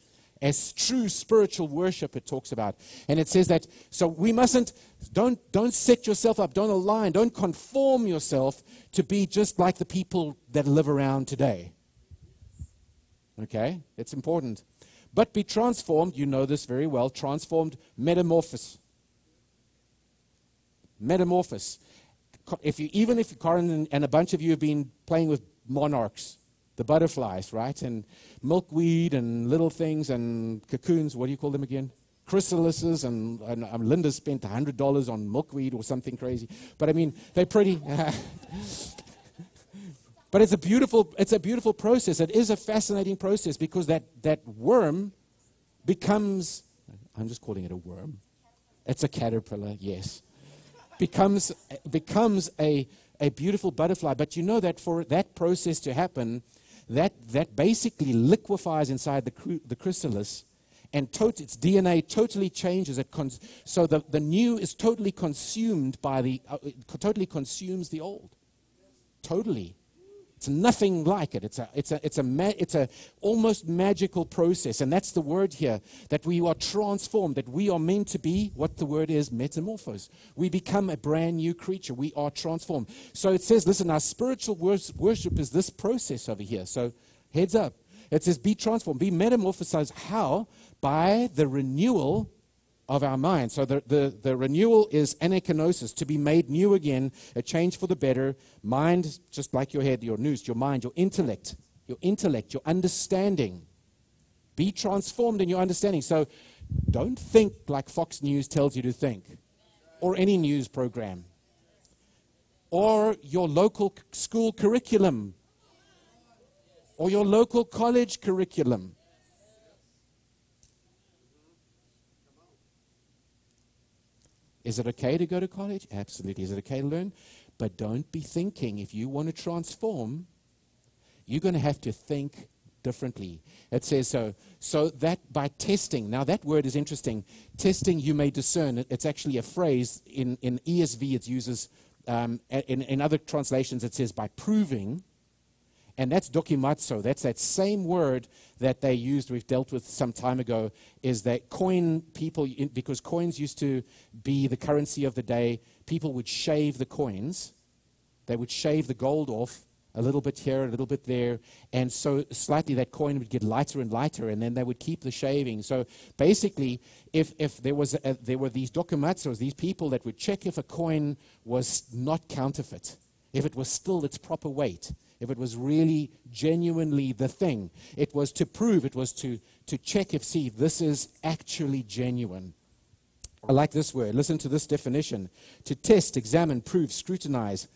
[0.42, 2.74] As true spiritual worship, it talks about.
[3.07, 4.72] And it says that, so we mustn't,
[5.12, 8.61] don't, don't set yourself up, don't align, don't conform yourself
[8.92, 11.72] to be just like the people that live around today.
[13.40, 13.83] Okay?
[13.96, 14.64] It's important.
[15.14, 18.78] But be transformed, you know this very well, transformed, metamorphosis.
[20.98, 21.78] Metamorphosis.
[22.62, 26.38] If you, even if Corin and a bunch of you have been playing with monarchs,
[26.76, 27.80] the butterflies, right?
[27.82, 28.04] And
[28.42, 31.90] milkweed and little things and cocoons, what do you call them again?
[32.26, 36.48] Chrysalises, and, and Linda spent $100 on milkweed or something crazy.
[36.78, 37.80] But I mean, they're pretty.
[40.32, 42.18] But it's a beautiful, it's a beautiful process.
[42.18, 45.12] It is a fascinating process because that, that worm
[45.85, 46.62] becomes,
[47.18, 48.16] I'm just calling it a worm.
[48.87, 50.22] It's a caterpillar, yes.
[50.98, 51.52] becomes
[51.90, 52.88] becomes a,
[53.20, 54.14] a beautiful butterfly.
[54.14, 56.42] But you know that for that process to happen,
[56.88, 60.45] that, that basically liquefies inside the, the chrysalis
[60.92, 62.99] and tot- its DNA totally changes.
[62.99, 66.59] It cons- so the, the new is totally consumed by the, uh,
[66.99, 68.31] totally consumes the old.
[69.23, 69.77] Totally.
[70.42, 71.44] It's nothing like it.
[71.44, 72.88] It's a, it's a, it's a, ma- it's a
[73.20, 74.81] almost magical process.
[74.81, 78.50] And that's the word here that we are transformed, that we are meant to be
[78.57, 80.11] what the word is metamorphose.
[80.35, 81.94] We become a brand new creature.
[81.94, 82.88] We are transformed.
[83.12, 86.66] So it says, listen, our spiritual worship is this process over here.
[86.66, 86.92] So
[87.33, 87.74] heads up.
[88.11, 89.92] It says, be transformed, be metamorphosized.
[89.92, 90.48] How?
[90.81, 92.33] By the renewal
[92.88, 93.53] of our mind.
[93.53, 97.87] So the, the, the renewal is anakainosis, to be made new again, a change for
[97.87, 98.37] the better.
[98.62, 103.66] Mind, just like your head, your nous, your mind, your intellect, your intellect, your understanding.
[104.57, 106.03] Be transformed in your understanding.
[106.03, 106.27] So
[106.90, 109.38] don't think like Fox News tells you to think,
[110.01, 111.25] or any news program,
[112.71, 115.35] or your local school curriculum,
[116.97, 118.95] or your local college curriculum.
[124.64, 125.87] Is it okay to go to college?
[125.90, 126.44] Absolutely.
[126.44, 127.12] Is it okay to learn?
[127.59, 130.27] But don't be thinking if you want to transform,
[131.27, 132.48] you're going to have to think
[132.83, 133.40] differently.
[133.70, 134.35] It says so.
[134.59, 137.25] So that by testing, now that word is interesting.
[137.57, 138.85] Testing, you may discern.
[138.90, 141.68] It's actually a phrase in, in ESV, it uses,
[142.09, 145.03] um, in, in other translations, it says by proving
[145.98, 147.02] and that's dokimazo.
[147.02, 148.28] That's that same word
[148.59, 150.70] that they used, we've dealt with some time ago,
[151.02, 153.83] is that coin people, because coins used to
[154.22, 157.52] be the currency of the day, people would shave the coins.
[158.26, 161.38] They would shave the gold off a little bit here, a little bit there,
[161.72, 165.02] and so slightly that coin would get lighter and lighter, and then they would keep
[165.02, 165.61] the shaving.
[165.62, 165.85] So
[166.16, 166.81] basically,
[167.12, 170.57] if, if there, was a, there were these dokumazos, these people that would check if
[170.57, 172.96] a coin was not counterfeit,
[173.35, 177.70] if it was still its proper weight, if it was really genuinely the thing.
[177.96, 182.54] It was to prove, it was to, to check if, see, this is actually genuine.
[183.48, 184.14] I like this word.
[184.14, 185.30] Listen to this definition
[185.64, 187.68] to test, examine, prove, scrutinize,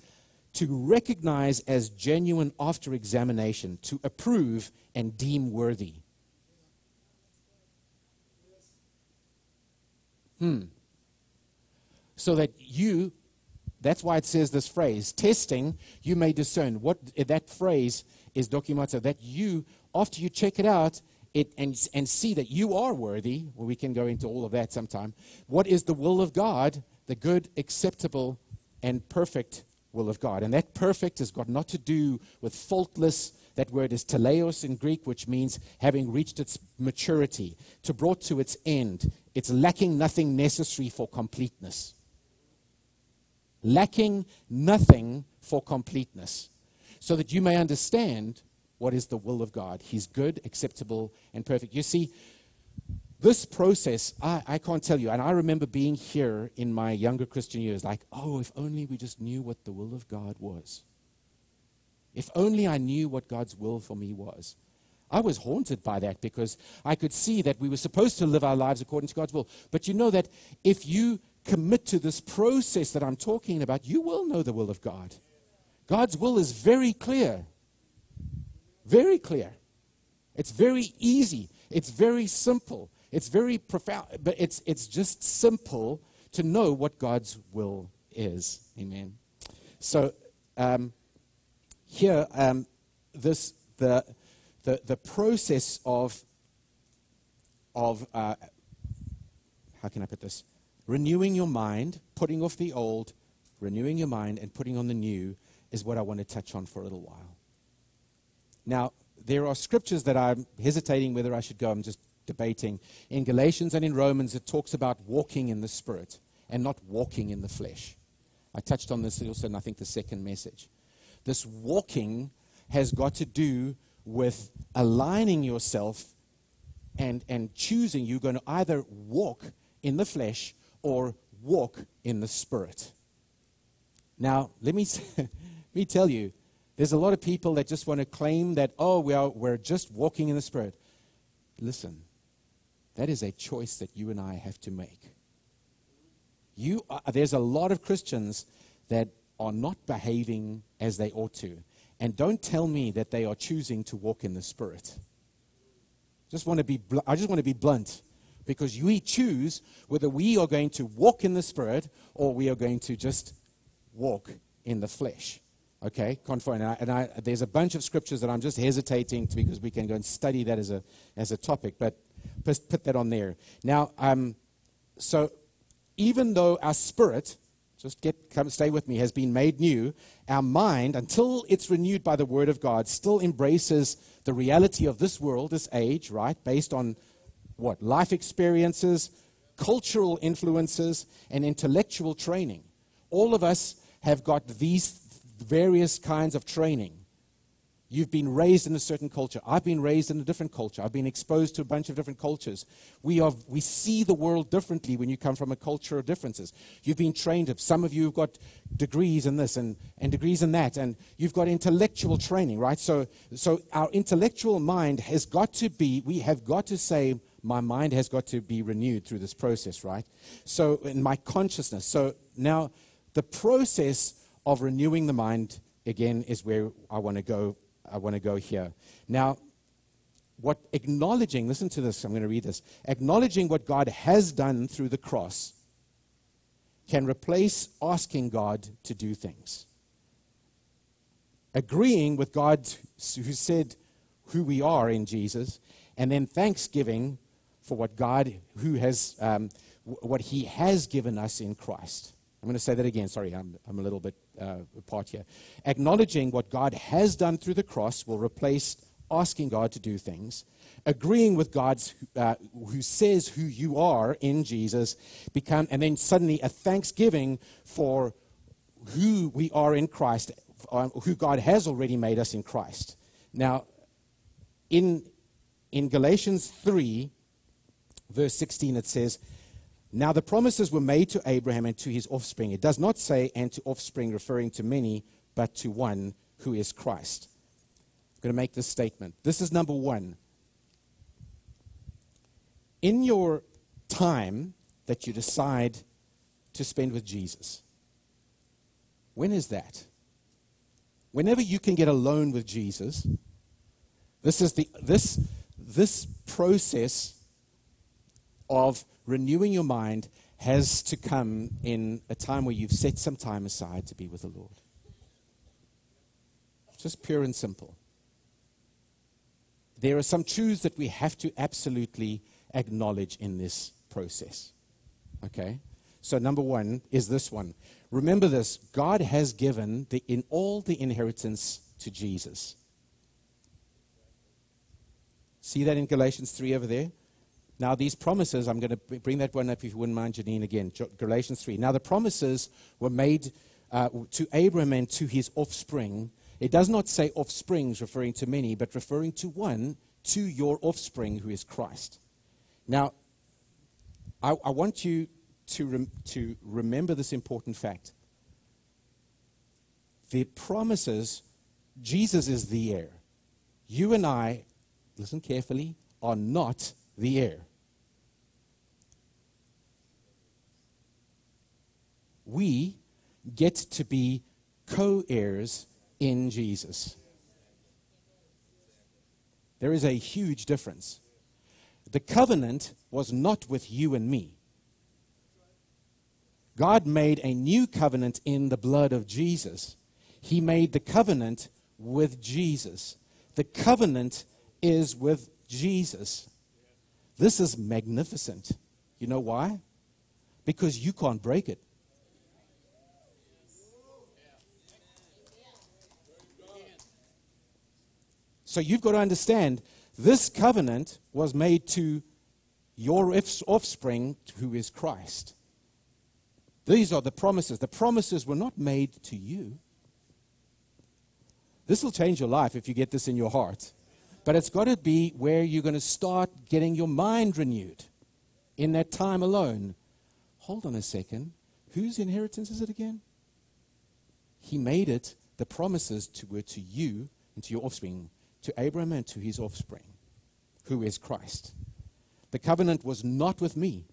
[0.55, 5.95] to recognize as genuine after examination, to approve and deem worthy.
[10.39, 10.63] Hmm.
[12.17, 13.13] So that you
[13.87, 16.81] that's why it says this phrase testing, you may discern.
[16.81, 21.01] What that phrase is documented that you, after you check it out
[21.35, 24.53] it, and, and see that you are worthy, well, we can go into all of
[24.53, 25.15] that sometime.
[25.47, 26.83] What is the will of God?
[27.07, 28.41] The good, acceptable,
[28.83, 30.43] and perfect will of God.
[30.43, 33.33] And that perfect has got not to do with faultless.
[33.55, 38.41] That word is teleos in Greek, which means having reached its maturity, to brought to
[38.41, 39.13] its end.
[39.35, 41.96] It's lacking nothing necessary for completeness
[43.67, 46.51] lacking nothing for completeness,
[47.01, 48.43] so that you may understand
[48.79, 49.83] what is the will of God.
[49.83, 51.75] He's good, acceptable, and perfect.
[51.75, 52.13] You see,
[53.21, 55.11] this process, I, I, can't tell you.
[55.11, 58.97] And I remember being here in my younger Christian years, like, oh, if only we
[58.97, 60.83] just knew what the will of God was.
[62.15, 64.57] If only I knew what God's will for me was.
[65.11, 68.45] I was haunted by that because I could see that we were supposed to live
[68.45, 69.49] our lives according to God's will.
[69.71, 70.29] But you know that
[70.65, 74.71] if you commit to this process that I'm talking about, you will know the will
[74.71, 75.15] of God.
[75.87, 77.47] God's will is very clear.
[78.85, 79.53] Very clear.
[80.35, 81.49] It's very easy.
[81.71, 82.91] It's very simple.
[83.11, 88.61] It's very profound, but it's, it's just simple to know what God's will is.
[88.79, 89.15] Amen.
[89.79, 90.13] So,
[90.57, 90.93] um,
[91.87, 92.67] here, um,
[93.15, 94.05] this, the,
[94.65, 96.21] the, the process of,
[97.75, 98.35] of uh,
[99.83, 100.43] how can I put this?
[100.87, 103.13] Renewing your mind, putting off the old,
[103.61, 105.37] renewing your mind, and putting on the new
[105.73, 107.37] is what I want to touch on for a little while.
[108.65, 108.93] Now,
[109.25, 111.71] there are scriptures that I'm hesitating whether I should go.
[111.71, 112.81] I'm just debating.
[113.11, 116.19] In Galatians and in Romans, it talks about walking in the Spirit
[116.49, 117.97] and not walking in the flesh.
[118.55, 120.69] I touched on this also in, I think, the second message.
[121.25, 122.31] This walking
[122.71, 126.15] has got to do with aligning yourself
[126.99, 128.05] and, and choosing.
[128.05, 129.45] You're going to either walk
[129.83, 130.55] in the flesh
[130.87, 132.93] or walk in the Spirit.
[134.21, 134.87] Now, let me,
[135.19, 135.29] let
[135.75, 136.33] me tell you,
[136.77, 139.57] there's a lot of people that just want to claim that, oh, we are, we're
[139.57, 140.79] just walking in the Spirit.
[141.61, 142.03] Listen,
[142.95, 145.11] that is a choice that you and I have to make.
[146.55, 148.47] You are, there's a lot of Christians
[148.87, 149.09] that
[149.41, 151.65] are not behaving as they ought to.
[151.99, 154.95] And don't tell me that they are choosing to walk in the Spirit.
[156.31, 158.03] Just want to be bl- I just want to be blunt
[158.47, 162.55] because we choose whether we are going to walk in the Spirit or we are
[162.55, 163.35] going to just
[163.93, 164.31] walk
[164.65, 165.41] in the flesh.
[165.83, 166.63] Okay, conform.
[166.63, 169.87] And, I, there's a bunch of scriptures that I'm just hesitating to because we can
[169.87, 170.83] go and study that as a,
[171.17, 171.97] as a topic, but
[172.45, 173.37] put that on there.
[173.63, 174.37] Now, um,
[174.99, 175.31] so
[175.97, 177.37] even though our spirit,
[177.79, 179.95] just get, come stay with me, has been made new,
[180.29, 184.99] our mind, until it's renewed by the Word of God, still embraces the reality of
[184.99, 186.97] this world, this age, right, based on
[187.57, 187.83] what?
[187.83, 189.11] Life experiences,
[189.57, 192.65] cultural influences, and intellectual training.
[193.11, 195.01] All of us have got these
[195.39, 196.99] various kinds of training.
[197.89, 199.41] You've been raised in a certain culture.
[199.47, 200.83] I've been raised in a different culture.
[200.83, 202.67] I've been exposed to a bunch of different cultures.
[203.03, 206.53] We, are, we see the world differently when you come from a culture of differences.
[206.83, 207.53] You've been trained.
[207.61, 208.39] Some of you have got
[208.77, 212.79] degrees in this and, and degrees in that, and you've got intellectual training, right?
[212.79, 217.61] So, so our intellectual mind has got to be, we have got to say, my
[217.61, 220.05] mind has got to be renewed through this process, right?
[220.45, 221.87] So, in my consciousness.
[221.87, 222.73] So now,
[223.15, 227.57] the process of renewing the mind, again, is where I want to go.
[227.91, 228.73] I want to go here.
[229.09, 229.39] Now,
[230.41, 232.63] what acknowledging, listen to this, I'm going to read this.
[232.87, 235.53] Acknowledging what God has done through the cross
[236.89, 239.67] can replace asking God to do things.
[241.55, 242.69] Agreeing with God
[243.15, 243.77] who said
[244.29, 245.61] who we are in Jesus,
[245.97, 247.19] and then thanksgiving
[247.67, 249.51] for what God who has um,
[249.85, 252.13] what He has given us in Christ.
[252.43, 253.09] I'm going to say that again.
[253.09, 255.25] Sorry, I'm, I'm a little bit uh, apart here.
[255.65, 258.77] Acknowledging what God has done through the cross will replace
[259.11, 260.45] asking God to do things.
[260.85, 264.97] Agreeing with God's, uh, who says who you are in Jesus,
[265.33, 268.15] become, and then suddenly a thanksgiving for
[268.91, 270.31] who we are in Christ,
[270.71, 272.97] uh, who God has already made us in Christ.
[273.33, 273.65] Now,
[274.71, 275.05] in,
[275.73, 277.11] in Galatians 3,
[278.17, 279.19] verse 16, it says,
[279.93, 282.53] now, the promises were made to Abraham and to his offspring.
[282.53, 285.05] It does not say, and to offspring, referring to many,
[285.35, 287.29] but to one who is Christ.
[288.17, 289.15] I'm going to make this statement.
[289.23, 290.17] This is number one.
[292.83, 293.43] In your
[293.89, 294.55] time
[294.87, 295.79] that you decide
[296.53, 297.63] to spend with Jesus,
[299.15, 299.85] when is that?
[301.13, 303.07] Whenever you can get alone with Jesus,
[304.23, 305.19] this is the this
[305.59, 307.16] this process
[308.49, 313.47] of renewing your mind has to come in a time where you've set some time
[313.47, 314.61] aside to be with the Lord.
[316.79, 317.75] Just pure and simple.
[319.79, 322.23] There are some truths that we have to absolutely
[322.55, 324.53] acknowledge in this process.
[325.25, 325.59] Okay?
[326.01, 327.55] So, number one is this one.
[327.91, 332.55] Remember this God has given the, in all the inheritance to Jesus.
[335.41, 336.91] See that in Galatians 3 over there?
[337.59, 340.43] Now, these promises, I'm going to bring that one up if you wouldn't mind, Janine,
[340.43, 340.73] again.
[340.99, 341.57] Galatians 3.
[341.57, 342.51] Now, the promises
[342.81, 343.33] were made
[343.73, 346.11] uh, to Abraham and to his offspring.
[346.39, 351.19] It does not say offsprings, referring to many, but referring to one, to your offspring,
[351.19, 351.99] who is Christ.
[352.69, 352.93] Now,
[354.23, 355.09] I, I want you
[355.49, 357.93] to, rem- to remember this important fact.
[360.11, 361.23] The promises,
[361.81, 362.91] Jesus is the heir.
[363.67, 364.45] You and I,
[364.99, 367.46] listen carefully, are not the heir.
[372.27, 372.77] We
[373.35, 374.23] get to be
[374.67, 375.67] co heirs
[375.99, 376.97] in Jesus.
[379.61, 381.01] There is a huge difference.
[381.91, 384.33] The covenant was not with you and me.
[386.57, 389.77] God made a new covenant in the blood of Jesus.
[390.21, 391.49] He made the covenant
[391.79, 392.97] with Jesus.
[393.35, 394.25] The covenant
[394.63, 396.29] is with Jesus.
[397.19, 398.53] This is magnificent.
[398.99, 399.61] You know why?
[400.45, 401.61] Because you can't break it.
[408.57, 409.61] So you've got to understand
[409.99, 412.03] this covenant was made to
[412.75, 413.15] your
[413.47, 415.35] offspring, who is Christ.
[416.65, 417.59] These are the promises.
[417.59, 419.59] The promises were not made to you.
[421.67, 423.75] This will change your life if you get this in your heart.
[424.25, 427.85] But it's got to be where you're going to start getting your mind renewed
[428.57, 429.75] in that time alone.
[430.39, 431.33] Hold on a second.
[431.75, 433.03] Whose inheritance is it again?
[434.41, 438.09] He made it, the promises to, were to you and to your offspring,
[438.47, 439.83] to Abraham and to his offspring,
[440.67, 441.53] who is Christ.
[442.31, 443.87] The covenant was not with me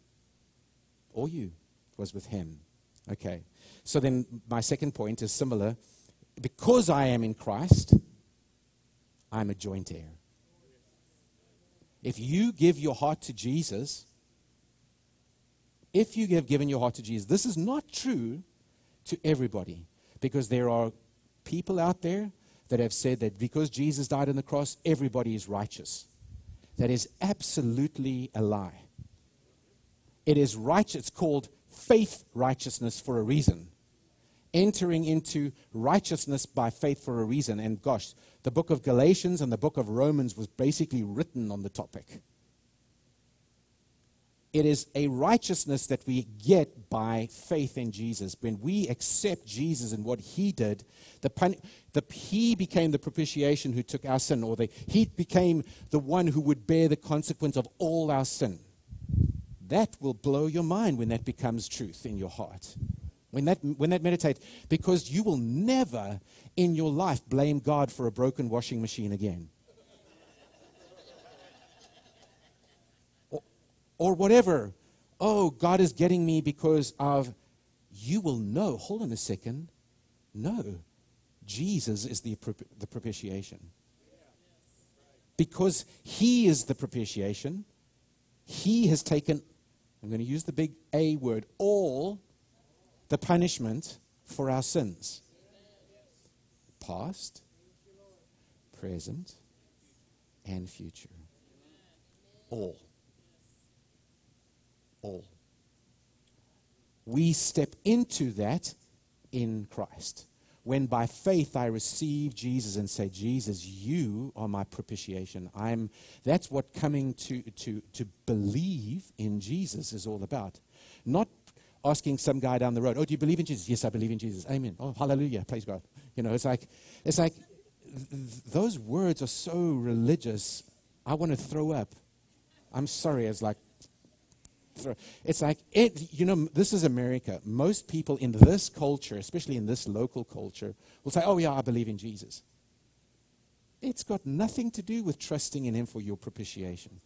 [1.12, 1.52] or you,
[1.92, 2.60] it was with him.
[3.12, 3.44] Okay.
[3.84, 5.76] So then my second point is similar.
[6.40, 7.96] Because I am in Christ,
[9.32, 10.14] I'm a joint heir.
[12.04, 14.06] If you give your heart to Jesus,
[15.94, 18.44] if you have given your heart to Jesus, this is not true
[19.06, 19.88] to everybody
[20.22, 20.92] because there are
[21.44, 22.32] people out there
[22.70, 26.08] that have said that because Jesus died on the cross, everybody is righteous.
[26.78, 28.82] That is absolutely a lie.
[30.26, 30.96] It is righteous.
[30.96, 33.68] It's called faith righteousness for a reason.
[34.54, 37.60] Entering into righteousness by faith for a reason.
[37.60, 41.64] And gosh, the book of Galatians and the book of Romans was basically written on
[41.64, 42.22] the topic.
[44.54, 48.36] It is a righteousness that we get by faith in Jesus.
[48.40, 50.84] When we accept Jesus and what he did,
[51.22, 51.56] the, pun-
[51.94, 56.28] the, he became the propitiation who took our sin, or the, he became the one
[56.28, 58.60] who would bear the consequence of all our sin.
[59.70, 62.76] That will blow your mind when that becomes truth in your heart.
[63.32, 64.38] When that, when that meditate,
[64.70, 66.20] because you will never
[66.56, 69.50] in your life blame God for a broken washing machine again.
[73.98, 74.74] Or whatever.
[75.20, 77.34] Oh, God is getting me because of,
[77.92, 78.78] you will know.
[78.78, 79.70] Hold on a second.
[80.34, 80.80] No.
[81.46, 82.38] Jesus is the,
[82.80, 83.60] the propitiation.
[85.38, 87.66] Because he is the propitiation,
[88.46, 89.42] he has taken
[90.04, 92.22] I'm going to use the big A word, all
[93.08, 95.22] the punishment for our sins.
[96.86, 97.42] Past,
[98.78, 99.36] present,
[100.46, 101.08] and future.
[102.50, 102.78] All.
[105.04, 105.26] All.
[107.06, 108.74] We step into that
[109.32, 110.26] in Christ
[110.64, 115.50] when by faith I receive Jesus and say, Jesus, you are my propitiation.
[115.54, 115.90] I'm,
[116.24, 120.60] that's what coming to, to, to believe in Jesus is all about.
[121.06, 121.28] Not
[121.84, 123.68] asking some guy down the road, oh, do you believe in Jesus?
[123.68, 124.50] Yes, I believe in Jesus.
[124.50, 124.76] Amen.
[124.80, 125.44] Oh, hallelujah.
[125.46, 125.82] Praise God.
[126.16, 126.70] You know, it's like,
[127.04, 127.34] it's like
[128.10, 130.64] th- those words are so religious.
[131.06, 131.94] I want to throw up.
[132.74, 133.26] I'm sorry.
[133.26, 133.58] It's like,
[135.24, 137.42] it's like, it, you know, this is America.
[137.46, 141.62] Most people in this culture, especially in this local culture, will say, oh, yeah, I
[141.62, 142.44] believe in Jesus.
[143.82, 147.02] It's got nothing to do with trusting in Him for your propitiation.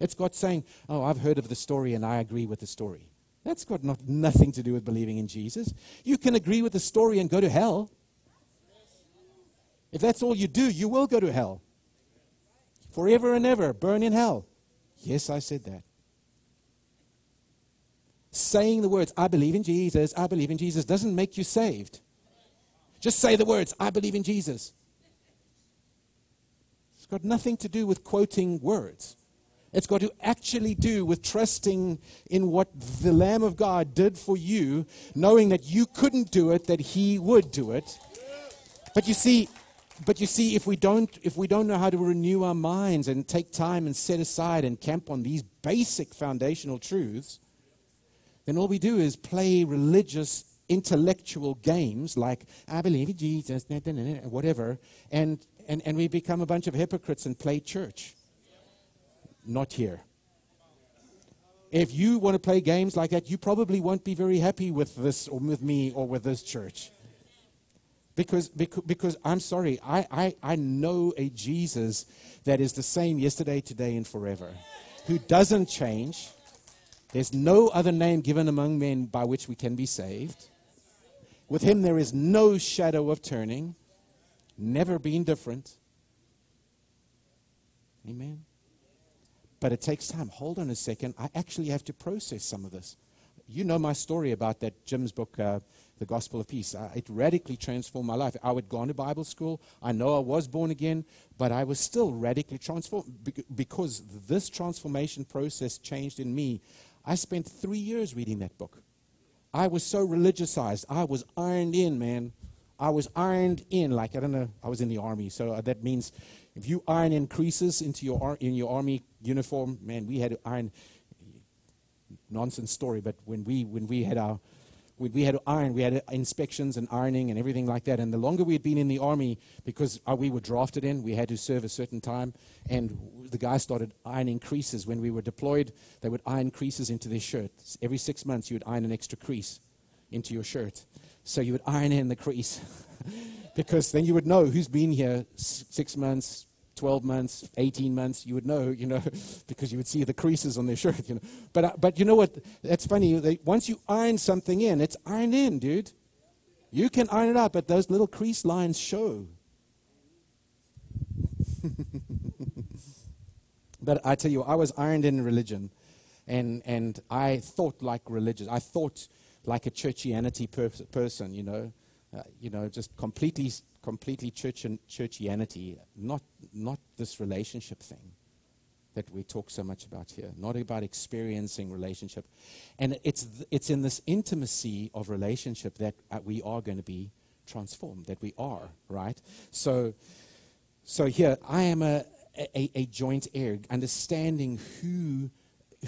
[0.00, 3.08] It's got saying, oh, I've heard of the story and I agree with the story.
[3.44, 5.72] That's got not, nothing to do with believing in Jesus.
[6.02, 7.90] You can agree with the story and go to hell.
[9.92, 11.62] If that's all you do, you will go to hell.
[12.90, 14.46] Forever and ever, burn in hell.
[14.98, 15.82] Yes, I said that
[18.36, 22.00] saying the words, I believe in Jesus, I believe in Jesus, doesn't make you saved.
[23.00, 24.72] Just say the words, I believe in Jesus.
[26.96, 29.16] It's got nothing to do with quoting words.
[29.72, 31.98] It's got to actually do with trusting
[32.30, 32.68] in what
[33.02, 37.18] the Lamb of God did for you, knowing that you couldn't do it, that He
[37.18, 37.98] would do it.
[38.94, 39.48] But you see,
[40.06, 43.08] but you see, if we don't if we don't know how to renew our minds
[43.08, 47.40] and take time and set aside and camp on these basic foundational truths,
[48.46, 53.64] then all we do is play religious intellectual games like I believe in Jesus,
[54.24, 54.78] whatever,
[55.10, 58.14] and, and, and we become a bunch of hypocrites and play church.
[59.46, 60.00] Not here.
[61.70, 64.94] If you want to play games like that, you probably won't be very happy with
[64.96, 66.90] this or with me or with this church.
[68.16, 72.06] Because, because, because I'm sorry, I, I, I know a Jesus
[72.44, 74.50] that is the same yesterday, today, and forever,
[75.06, 76.28] who doesn't change
[77.14, 80.48] There's no other name given among men by which we can be saved.
[81.48, 83.76] With him there is no shadow of turning,
[84.58, 85.76] never been different.
[88.08, 88.44] Amen.
[89.60, 90.28] But it takes time.
[90.28, 91.14] Hold on a second.
[91.16, 92.96] I actually have to process some of this.
[93.46, 95.60] You know my story about that Jim's book, uh,
[95.98, 96.74] The Gospel of Peace.
[96.96, 98.36] It radically transformed my life.
[98.42, 99.60] I had gone to Bible school.
[99.80, 101.04] I know I was born again,
[101.38, 103.12] but I was still radically transformed
[103.54, 106.60] because this transformation process changed in me.
[107.04, 108.82] I spent three years reading that book.
[109.52, 110.84] I was so religiousized.
[110.88, 112.32] I was ironed in, man.
[112.78, 113.92] I was ironed in.
[113.92, 115.28] Like, I don't know, I was in the army.
[115.28, 116.12] So uh, that means
[116.56, 120.38] if you iron in creases into your, in your army uniform, man, we had to
[120.44, 120.72] iron.
[122.30, 124.40] Nonsense story, but when we, when we had our
[124.98, 127.98] we, had iron, we had inspections and ironing and everything like that.
[127.98, 131.02] And the longer we had been in the army, because uh, we were drafted in,
[131.02, 132.32] we had to serve a certain time.
[132.70, 132.98] And
[133.30, 135.72] the guys started ironing creases when we were deployed.
[136.00, 137.76] They would iron creases into their shirts.
[137.82, 139.60] Every six months, you would iron an extra crease
[140.10, 140.84] into your shirt.
[141.24, 142.60] So you would iron in the crease,
[143.56, 146.46] because then you would know who's been here six months,
[146.84, 149.00] 12 months, 18 months, you would know, you know,
[149.46, 151.20] because you would see the creases on their shirt, you know.
[151.54, 152.36] But, uh, but you know what?
[152.62, 153.18] That's funny.
[153.20, 155.92] They, once you iron something in, it's ironed in, dude.
[156.70, 159.26] You can iron it out, but those little crease lines show.
[163.82, 165.70] but I tell you, I was ironed in religion,
[166.28, 168.46] and, and I thought like religious.
[168.46, 169.08] I thought
[169.46, 171.72] like a churchianity per- person, you know.
[172.14, 173.50] Uh, you know, just completely
[173.84, 176.22] completely church and churchianity, not,
[176.54, 178.12] not this relationship thing
[178.94, 182.24] that we talk so much about here, not about experiencing relationship.
[182.78, 187.10] And it's, it's in this intimacy of relationship that uh, we are going to be
[187.46, 189.20] transformed, that we are, right?
[189.50, 189.92] So,
[190.84, 192.04] so here, I am a,
[192.56, 195.30] a, a joint heir, understanding who,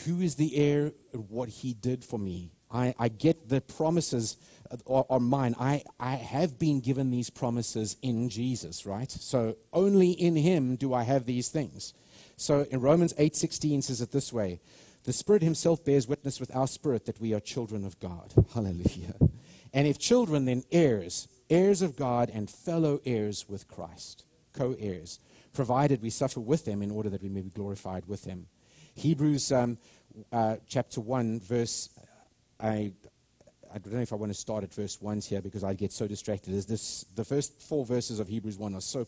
[0.04, 2.50] who is the heir, what he did for me.
[2.70, 4.36] I, I get the promises
[4.86, 5.54] are, are mine.
[5.58, 9.10] I, I have been given these promises in Jesus, right?
[9.10, 11.94] So only in him do I have these things.
[12.36, 14.60] So in Romans 8:16 says it this way:
[15.04, 18.34] The Spirit himself bears witness with our spirit that we are children of God.
[18.54, 19.14] Hallelujah.
[19.72, 25.20] And if children, then heirs, heirs of God and fellow heirs with Christ, co-heirs,
[25.52, 28.46] provided we suffer with them in order that we may be glorified with him.
[28.94, 29.78] Hebrews um,
[30.32, 31.90] uh, chapter 1, verse,
[32.58, 32.92] I,
[33.76, 35.92] I don't know if I want to start at verse 1 here because I get
[35.92, 36.54] so distracted.
[36.54, 39.06] Is this, the first four verses of Hebrews 1 are so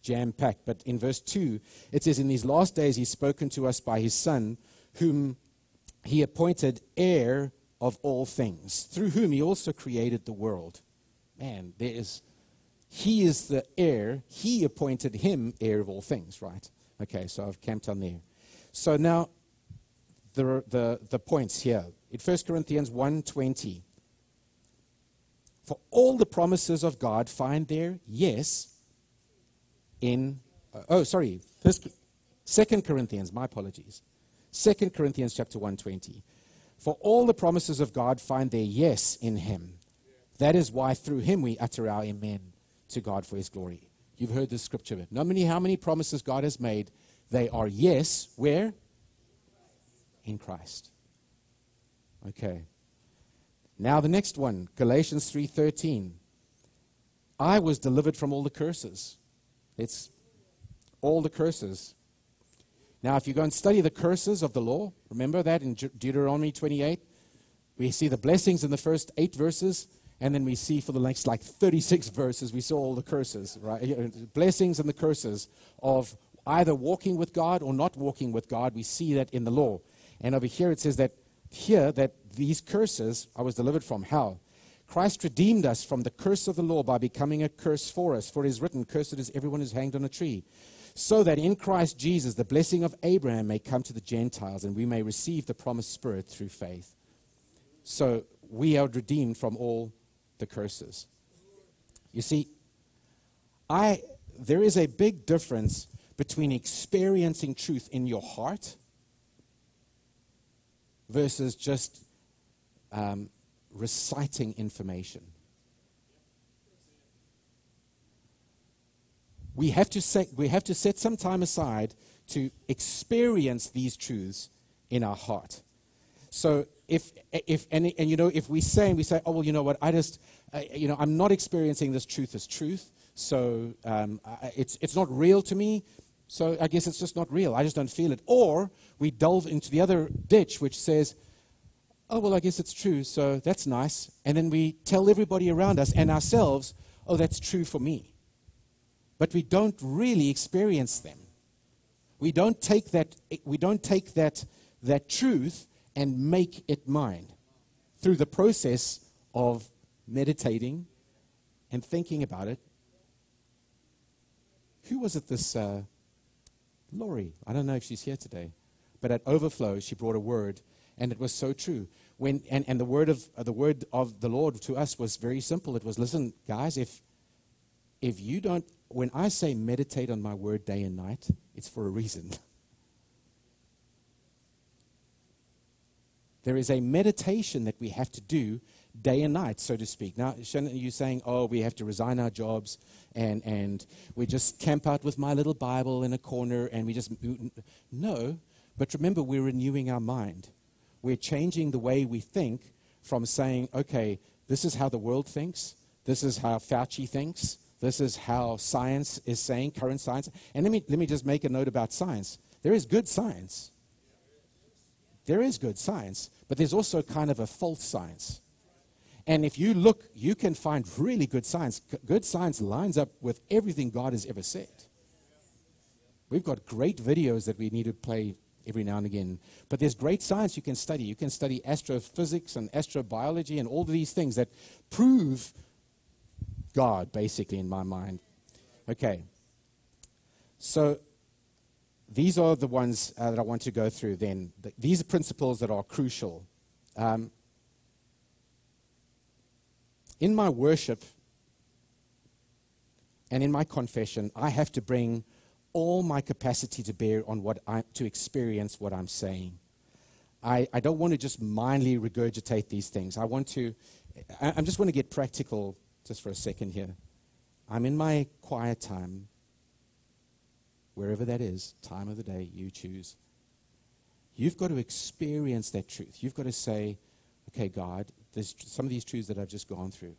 [0.00, 0.64] jam packed.
[0.64, 1.60] But in verse 2,
[1.92, 4.56] it says, In these last days he's spoken to us by his Son,
[4.94, 5.36] whom
[6.04, 7.52] he appointed heir
[7.82, 10.80] of all things, through whom he also created the world.
[11.38, 12.22] Man, there is,
[12.88, 14.22] he is the heir.
[14.30, 16.66] He appointed him heir of all things, right?
[17.02, 18.20] Okay, so I've camped on there.
[18.72, 19.28] So now,
[20.32, 21.84] the, the, the points here.
[22.10, 23.82] In 1 Corinthians 1.20,
[25.68, 28.74] for all the promises of God find their yes
[30.00, 30.40] in,
[30.74, 31.86] uh, oh, sorry, first,
[32.46, 34.00] Second Corinthians, my apologies.
[34.50, 36.22] Second Corinthians chapter 120.
[36.78, 39.74] For all the promises of God find their yes in him.
[40.38, 42.40] That is why through him we utter our amen
[42.90, 43.82] to God for his glory.
[44.16, 45.06] You've heard this scripture.
[45.10, 46.90] Not many how many promises God has made.
[47.30, 48.72] They are yes, where?
[50.24, 50.88] In Christ.
[52.28, 52.62] Okay.
[53.78, 56.14] Now the next one, Galatians 3:13.
[57.38, 59.16] I was delivered from all the curses.
[59.76, 60.10] It's
[61.00, 61.94] all the curses.
[63.02, 66.50] Now if you go and study the curses of the law, remember that in Deuteronomy
[66.50, 67.00] 28,
[67.76, 69.86] we see the blessings in the first 8 verses
[70.20, 73.56] and then we see for the next like 36 verses we saw all the curses,
[73.60, 73.82] right?
[73.82, 75.48] Uh, blessings and the curses
[75.80, 78.74] of either walking with God or not walking with God.
[78.74, 79.80] We see that in the law.
[80.20, 81.12] And over here it says that
[81.50, 84.04] here that these curses I was delivered from.
[84.04, 84.40] hell.
[84.86, 88.30] Christ redeemed us from the curse of the law by becoming a curse for us.
[88.30, 90.44] For it is written, Cursed is everyone who's hanged on a tree.
[90.94, 94.74] So that in Christ Jesus the blessing of Abraham may come to the Gentiles and
[94.74, 96.94] we may receive the promised Spirit through faith.
[97.84, 99.92] So we are redeemed from all
[100.38, 101.06] the curses.
[102.12, 102.48] You see,
[103.68, 104.00] I,
[104.38, 105.86] there is a big difference
[106.16, 108.76] between experiencing truth in your heart
[111.10, 112.04] versus just
[112.92, 113.30] um,
[113.72, 115.22] reciting information.
[119.54, 121.94] We have, to set, we have to set some time aside
[122.28, 124.50] to experience these truths
[124.88, 125.62] in our heart.
[126.30, 129.44] So if, if and, and you know, if we say, and we say, oh, well,
[129.44, 130.20] you know what, I just,
[130.52, 134.94] uh, you know, I'm not experiencing this truth as truth, so um, I, it's, it's
[134.94, 135.84] not real to me,
[136.28, 137.54] so I guess it's just not real.
[137.54, 138.20] I just don't feel it.
[138.26, 141.16] Or we delve into the other ditch, which says,
[142.10, 144.10] oh, well, I guess it's true, so that's nice.
[144.24, 146.74] And then we tell everybody around us and ourselves,
[147.06, 148.12] oh, that's true for me.
[149.18, 151.18] But we don't really experience them.
[152.18, 154.44] We don't take that, we don't take that,
[154.82, 157.28] that truth and make it mine
[158.00, 159.00] through the process
[159.34, 159.68] of
[160.06, 160.86] meditating
[161.70, 162.58] and thinking about it.
[164.88, 165.82] Who was it this uh,
[166.92, 167.34] Laurie?
[167.46, 168.52] I don't know if she's here today.
[169.00, 170.60] But at Overflow, she brought a word,
[170.98, 171.88] and it was so true.
[172.16, 175.16] When, and, and the, word of, uh, the word of the Lord to us was
[175.16, 175.76] very simple.
[175.76, 177.00] It was, listen, guys, if,
[178.02, 181.86] if you don't, when I say meditate on my word day and night, it's for
[181.86, 182.30] a reason.
[186.42, 188.60] there is a meditation that we have to do
[189.00, 190.18] day and night, so to speak.
[190.18, 192.78] Now, Shannon, you're saying, oh, we have to resign our jobs
[193.14, 193.86] and, and
[194.16, 197.12] we just camp out with my little Bible in a corner and we just.
[197.92, 198.38] No,
[198.76, 200.48] but remember, we're renewing our mind.
[201.02, 202.62] We're changing the way we think
[203.02, 204.18] from saying, okay,
[204.48, 209.20] this is how the world thinks, this is how Fauci thinks, this is how science
[209.24, 210.28] is saying, current science.
[210.54, 212.38] And let me, let me just make a note about science.
[212.62, 213.70] There is good science.
[215.26, 218.40] There is good science, but there's also kind of a false science.
[219.26, 221.82] And if you look, you can find really good science.
[222.06, 224.72] Good science lines up with everything God has ever said.
[226.30, 228.34] We've got great videos that we need to play
[228.68, 229.38] every now and again.
[229.68, 231.04] But there's great science you can study.
[231.04, 234.48] You can study astrophysics and astrobiology and all these things that
[234.90, 235.52] prove
[236.74, 238.20] God, basically, in my mind.
[238.88, 239.22] Okay.
[240.58, 240.98] So
[242.08, 244.52] these are the ones uh, that I want to go through then.
[244.60, 246.44] The, these are principles that are crucial.
[246.96, 247.30] Um,
[250.20, 251.04] in my worship
[253.30, 255.24] and in my confession, I have to bring
[255.72, 259.58] all my capacity to bear on what I, to experience what I'm saying.
[260.42, 263.16] I, I don't want to just mindly regurgitate these things.
[263.16, 263.74] I want to,
[264.40, 266.96] I, I just want to get practical just for a second here.
[267.68, 269.28] I'm in my quiet time,
[270.94, 273.16] wherever that is, time of the day, you choose.
[274.36, 276.22] You've got to experience that truth.
[276.22, 276.96] You've got to say,
[277.50, 280.14] okay, God, there's some of these truths that I've just gone through.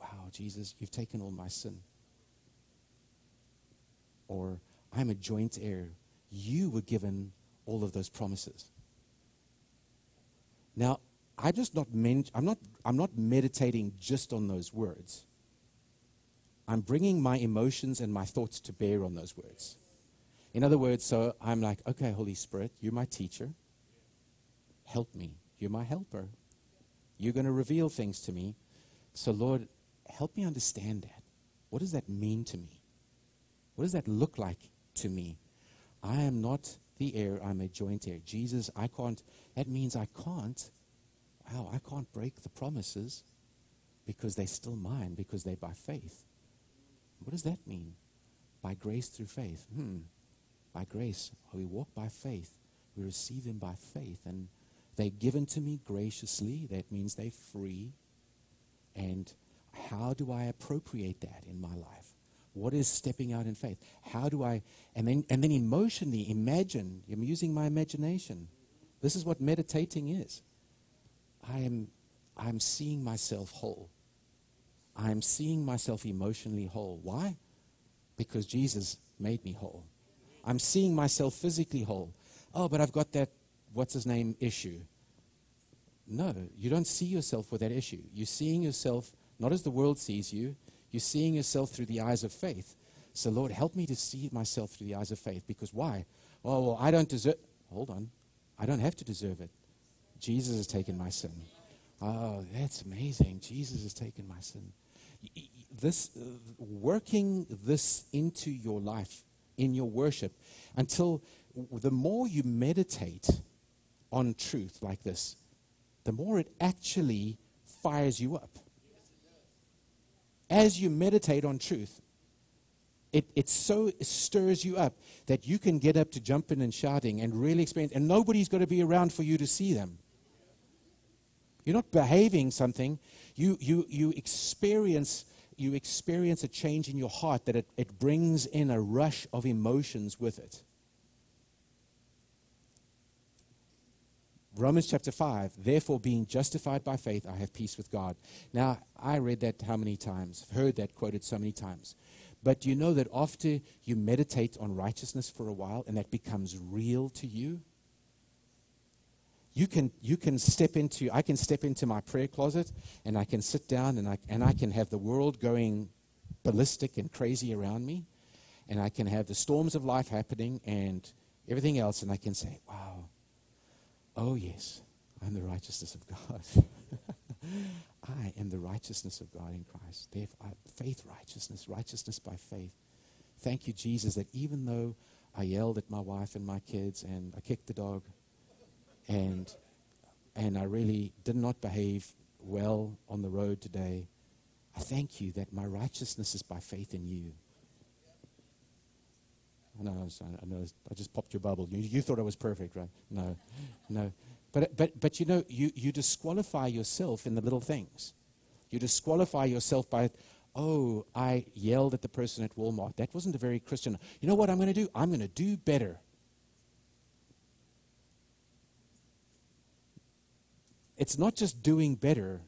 [0.00, 1.78] Wow, Jesus, you've taken all my sin.
[4.28, 4.58] Or,
[4.96, 5.90] I'm a joint heir.
[6.30, 7.32] You were given
[7.66, 8.70] all of those promises.
[10.76, 11.00] Now,
[11.38, 15.24] I'm just not men- I'm not I'm not meditating just on those words.
[16.68, 19.76] I'm bringing my emotions and my thoughts to bear on those words.
[20.52, 23.50] In other words, so I'm like, okay, Holy Spirit, you're my teacher.
[24.84, 25.32] Help me.
[25.58, 26.28] You're my helper.
[27.18, 28.56] You're going to reveal things to me.
[29.14, 29.68] So, Lord,
[30.08, 31.22] help me understand that.
[31.70, 32.80] What does that mean to me?
[33.74, 34.70] What does that look like
[35.02, 35.38] to me.
[36.02, 38.18] I am not the heir, I'm a joint heir.
[38.24, 39.22] Jesus, I can't,
[39.56, 40.70] that means I can't,
[41.50, 43.24] wow, I can't break the promises
[44.06, 46.24] because they're still mine, because they're by faith.
[47.20, 47.94] What does that mean?
[48.62, 49.66] By grace through faith.
[49.74, 49.98] Hmm.
[50.72, 52.52] By grace, we walk by faith.
[52.96, 54.20] We receive them by faith.
[54.24, 54.48] And
[54.96, 56.66] they're given to me graciously.
[56.70, 57.92] That means they're free.
[58.94, 59.32] And
[59.88, 62.09] how do I appropriate that in my life?
[62.52, 63.78] What is stepping out in faith?
[64.02, 64.62] How do I,
[64.96, 68.48] and then, and then emotionally imagine, I'm using my imagination.
[69.00, 70.42] This is what meditating is.
[71.48, 71.88] I am,
[72.36, 73.88] I'm seeing myself whole.
[74.96, 76.98] I'm seeing myself emotionally whole.
[77.02, 77.36] Why?
[78.16, 79.84] Because Jesus made me whole.
[80.44, 82.12] I'm seeing myself physically whole.
[82.54, 83.30] Oh, but I've got that,
[83.72, 84.80] what's his name, issue.
[86.06, 88.02] No, you don't see yourself with that issue.
[88.12, 90.56] You're seeing yourself not as the world sees you,
[90.90, 92.76] you're seeing yourself through the eyes of faith.
[93.12, 95.44] So, Lord, help me to see myself through the eyes of faith.
[95.46, 96.04] Because why?
[96.44, 97.36] Oh, well, I don't deserve.
[97.72, 98.10] Hold on.
[98.58, 99.50] I don't have to deserve it.
[100.18, 101.32] Jesus has taken my sin.
[102.02, 103.40] Oh, that's amazing.
[103.42, 104.72] Jesus has taken my sin.
[105.80, 106.24] This, uh,
[106.58, 109.22] working this into your life,
[109.56, 110.32] in your worship,
[110.76, 111.22] until
[111.72, 113.28] the more you meditate
[114.12, 115.36] on truth like this,
[116.04, 117.38] the more it actually
[117.82, 118.58] fires you up
[120.50, 122.02] as you meditate on truth,
[123.12, 124.94] it, it so stirs you up
[125.26, 128.60] that you can get up to jumping and shouting and really experience, and nobody's going
[128.60, 129.98] to be around for you to see them.
[131.64, 132.98] You're not behaving something.
[133.36, 135.24] You, you, you, experience,
[135.56, 139.44] you experience a change in your heart that it, it brings in a rush of
[139.44, 140.62] emotions with it.
[144.56, 148.16] Romans chapter 5, therefore, being justified by faith, I have peace with God.
[148.52, 150.44] Now, I read that how many times?
[150.50, 151.94] I've heard that quoted so many times.
[152.42, 156.58] But you know that after you meditate on righteousness for a while and that becomes
[156.58, 157.60] real to you,
[159.52, 162.72] you can, you can step into, I can step into my prayer closet
[163.04, 165.90] and I can sit down and I, and I can have the world going
[166.42, 168.06] ballistic and crazy around me.
[168.68, 171.08] And I can have the storms of life happening and
[171.48, 172.02] everything else.
[172.02, 173.09] And I can say, wow,
[174.16, 174.82] oh yes,
[175.24, 176.42] I'm the righteousness of God.
[178.08, 180.08] I am the righteousness of God in Christ.
[180.12, 182.72] Therefore, uh, faith, righteousness, righteousness by faith.
[183.40, 184.94] Thank you, Jesus, that even though
[185.36, 188.02] I yelled at my wife and my kids and I kicked the dog
[189.08, 189.52] and
[190.36, 192.06] and I really did not behave
[192.38, 194.08] well on the road today,
[194.76, 197.32] I thank you that my righteousness is by faith in you.
[199.80, 201.66] I know, I, know, I just popped your bubble.
[201.70, 202.90] You, you thought I was perfect, right?
[203.10, 203.36] No,
[203.88, 204.12] no.
[204.52, 208.12] But, but, but you know, you, you disqualify yourself in the little things.
[208.70, 210.10] You disqualify yourself by,
[210.54, 212.96] oh, I yelled at the person at Walmart.
[212.96, 213.98] That wasn't a very Christian.
[214.20, 214.88] You know what I'm going to do?
[214.94, 215.98] I'm going to do better.
[220.98, 222.42] It's not just doing better,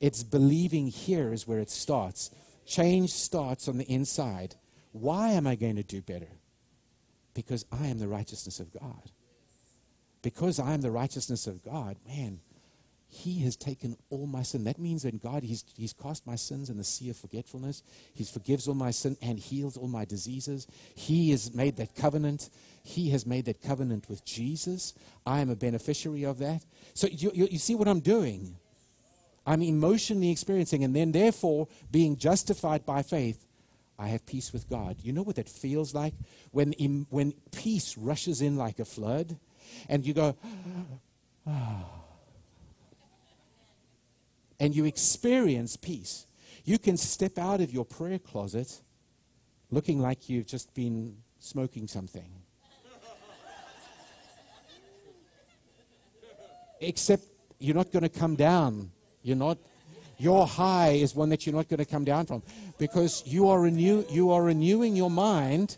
[0.00, 2.30] it's believing here is where it starts.
[2.64, 4.54] Change starts on the inside.
[4.92, 6.28] Why am I going to do better?
[7.38, 9.12] Because I am the righteousness of God
[10.22, 12.40] because I am the righteousness of God, man,
[13.08, 14.64] He has taken all my sin.
[14.64, 17.82] That means that God, He's, he's cast my sins in the sea of forgetfulness.
[18.14, 20.66] He forgives all my sin and heals all my diseases.
[20.94, 22.50] He has made that covenant.
[22.82, 24.94] He has made that covenant with Jesus.
[25.24, 26.64] I am a beneficiary of that.
[26.94, 28.56] So you, you, you see what I'm doing?
[29.46, 33.46] I'm emotionally experiencing, and then therefore being justified by faith.
[33.98, 34.98] I have peace with God.
[35.02, 36.14] You know what that feels like?
[36.52, 36.72] When,
[37.10, 39.36] when peace rushes in like a flood,
[39.88, 40.36] and you go,
[44.60, 46.26] and you experience peace.
[46.64, 48.80] You can step out of your prayer closet
[49.70, 52.30] looking like you've just been smoking something.
[56.80, 57.24] Except
[57.58, 58.92] you're not going to come down.
[59.22, 59.58] You're not
[60.18, 62.42] your high is one that you're not going to come down from
[62.78, 65.76] because you are renew you are renewing your mind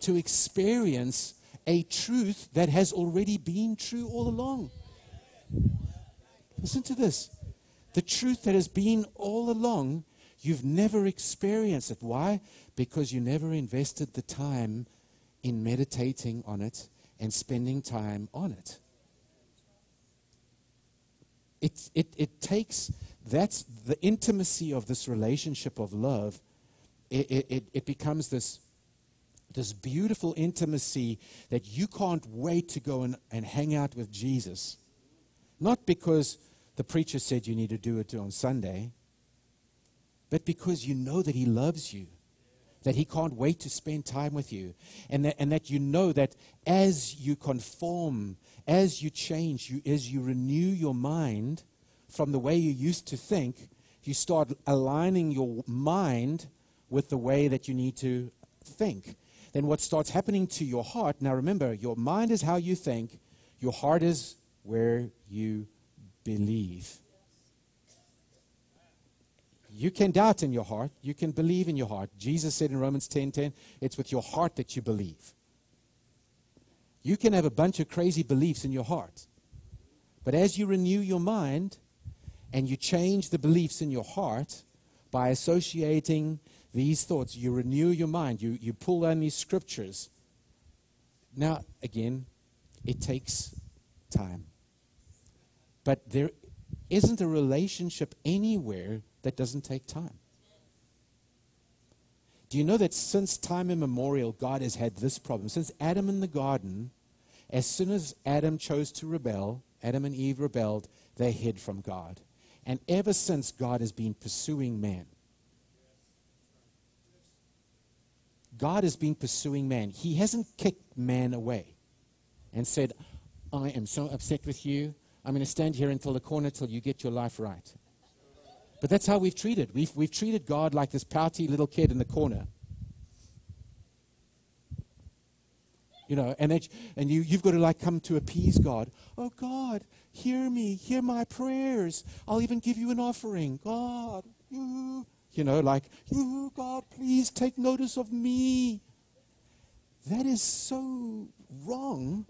[0.00, 1.34] to experience
[1.66, 4.70] a truth that has already been true all along.
[6.60, 7.30] Listen to this.
[7.94, 10.04] The truth that has been all along,
[10.40, 11.98] you've never experienced it.
[12.00, 12.40] Why?
[12.76, 14.86] Because you never invested the time
[15.42, 16.88] in meditating on it
[17.18, 18.78] and spending time on it.
[21.60, 22.92] It, it, it takes,
[23.26, 26.40] that's the intimacy of this relationship of love.
[27.10, 28.60] It, it, it becomes this
[29.54, 31.18] this beautiful intimacy
[31.48, 34.76] that you can't wait to go and, and hang out with Jesus.
[35.58, 36.36] Not because
[36.76, 38.92] the preacher said you need to do it on Sunday,
[40.28, 42.06] but because you know that He loves you,
[42.82, 44.74] that He can't wait to spend time with you,
[45.08, 50.12] and that, and that you know that as you conform, as you change, you, as
[50.12, 51.62] you renew your mind
[52.16, 53.68] from the way you used to think,
[54.02, 56.46] you start aligning your mind
[56.88, 58.30] with the way that you need to
[58.64, 59.16] think
[59.56, 63.18] then what starts happening to your heart, now remember, your mind is how you think,
[63.58, 65.66] your heart is where you
[66.24, 66.98] believe.
[69.70, 72.10] You can doubt in your heart, you can believe in your heart.
[72.18, 75.32] Jesus said in Romans 10:10, 10, 10, it's with your heart that you believe.
[77.02, 79.26] You can have a bunch of crazy beliefs in your heart.
[80.22, 81.78] But as you renew your mind
[82.56, 84.62] and you change the beliefs in your heart
[85.10, 86.40] by associating
[86.72, 90.08] these thoughts, you renew your mind, you, you pull down these scriptures.
[91.36, 92.24] Now, again,
[92.86, 93.54] it takes
[94.10, 94.46] time.
[95.84, 96.30] But there
[96.88, 100.18] isn't a relationship anywhere that doesn't take time.
[102.48, 105.50] Do you know that since time immemorial, God has had this problem?
[105.50, 106.90] Since Adam in the garden,
[107.50, 112.22] as soon as Adam chose to rebel, Adam and Eve rebelled, they hid from God.
[112.66, 115.06] And ever since, God has been pursuing man.
[118.58, 119.90] God has been pursuing man.
[119.90, 121.76] He hasn't kicked man away
[122.52, 122.92] and said,
[123.52, 124.94] I am so upset with you.
[125.24, 127.72] I'm going to stand here until the corner till you get your life right.
[128.80, 129.74] But that's how we've treated.
[129.74, 132.46] We've, we've treated God like this pouty little kid in the corner.
[136.08, 138.90] You know, and, and you, you've got to like come to appease God.
[139.18, 139.82] Oh, God,
[140.12, 142.04] hear me, hear my prayers.
[142.28, 143.58] I'll even give you an offering.
[143.62, 148.80] God, you, you know, like, you, God, please take notice of me.
[150.08, 151.28] That is so
[151.64, 152.26] wrong.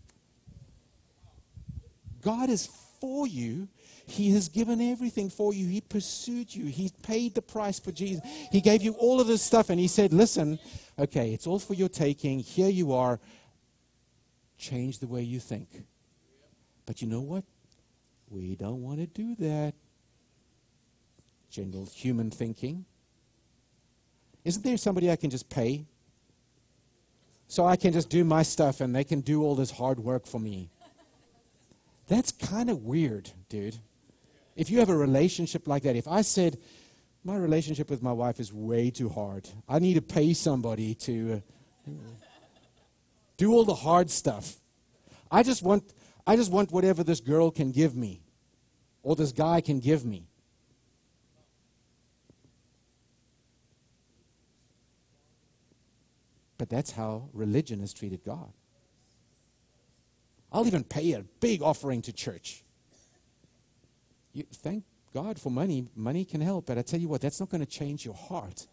[2.22, 2.66] God is
[3.01, 3.68] for you.
[4.07, 5.66] He has given everything for you.
[5.66, 6.66] He pursued you.
[6.66, 8.22] He paid the price for Jesus.
[8.53, 10.59] He gave you all of this stuff, and He said, Listen,
[10.99, 12.39] okay, it's all for your taking.
[12.39, 13.18] Here you are.
[14.59, 15.84] Change the way you think.
[16.86, 17.44] But you know what?
[18.28, 19.74] We don't want to do that.
[21.50, 22.84] General human thinking.
[24.44, 25.86] Isn't there somebody I can just pay?
[27.48, 30.26] So I can just do my stuff and they can do all this hard work
[30.26, 30.70] for me.
[32.09, 33.76] That's kind of weird, dude.
[34.54, 36.59] If you have a relationship like that, if I said,
[37.24, 41.42] my relationship with my wife is way too hard, I need to pay somebody to
[41.86, 41.90] uh,
[43.37, 44.57] do all the hard stuff.
[45.30, 45.93] I just want,
[46.26, 48.22] I just want whatever this girl can give me
[49.03, 50.28] or this guy can give me.
[56.59, 58.53] But that's how religion has treated God.
[60.51, 62.64] I'll even pay a big offering to church.
[64.32, 65.89] You, thank God for money.
[65.95, 68.66] Money can help, but I tell you what, that's not going to change your heart.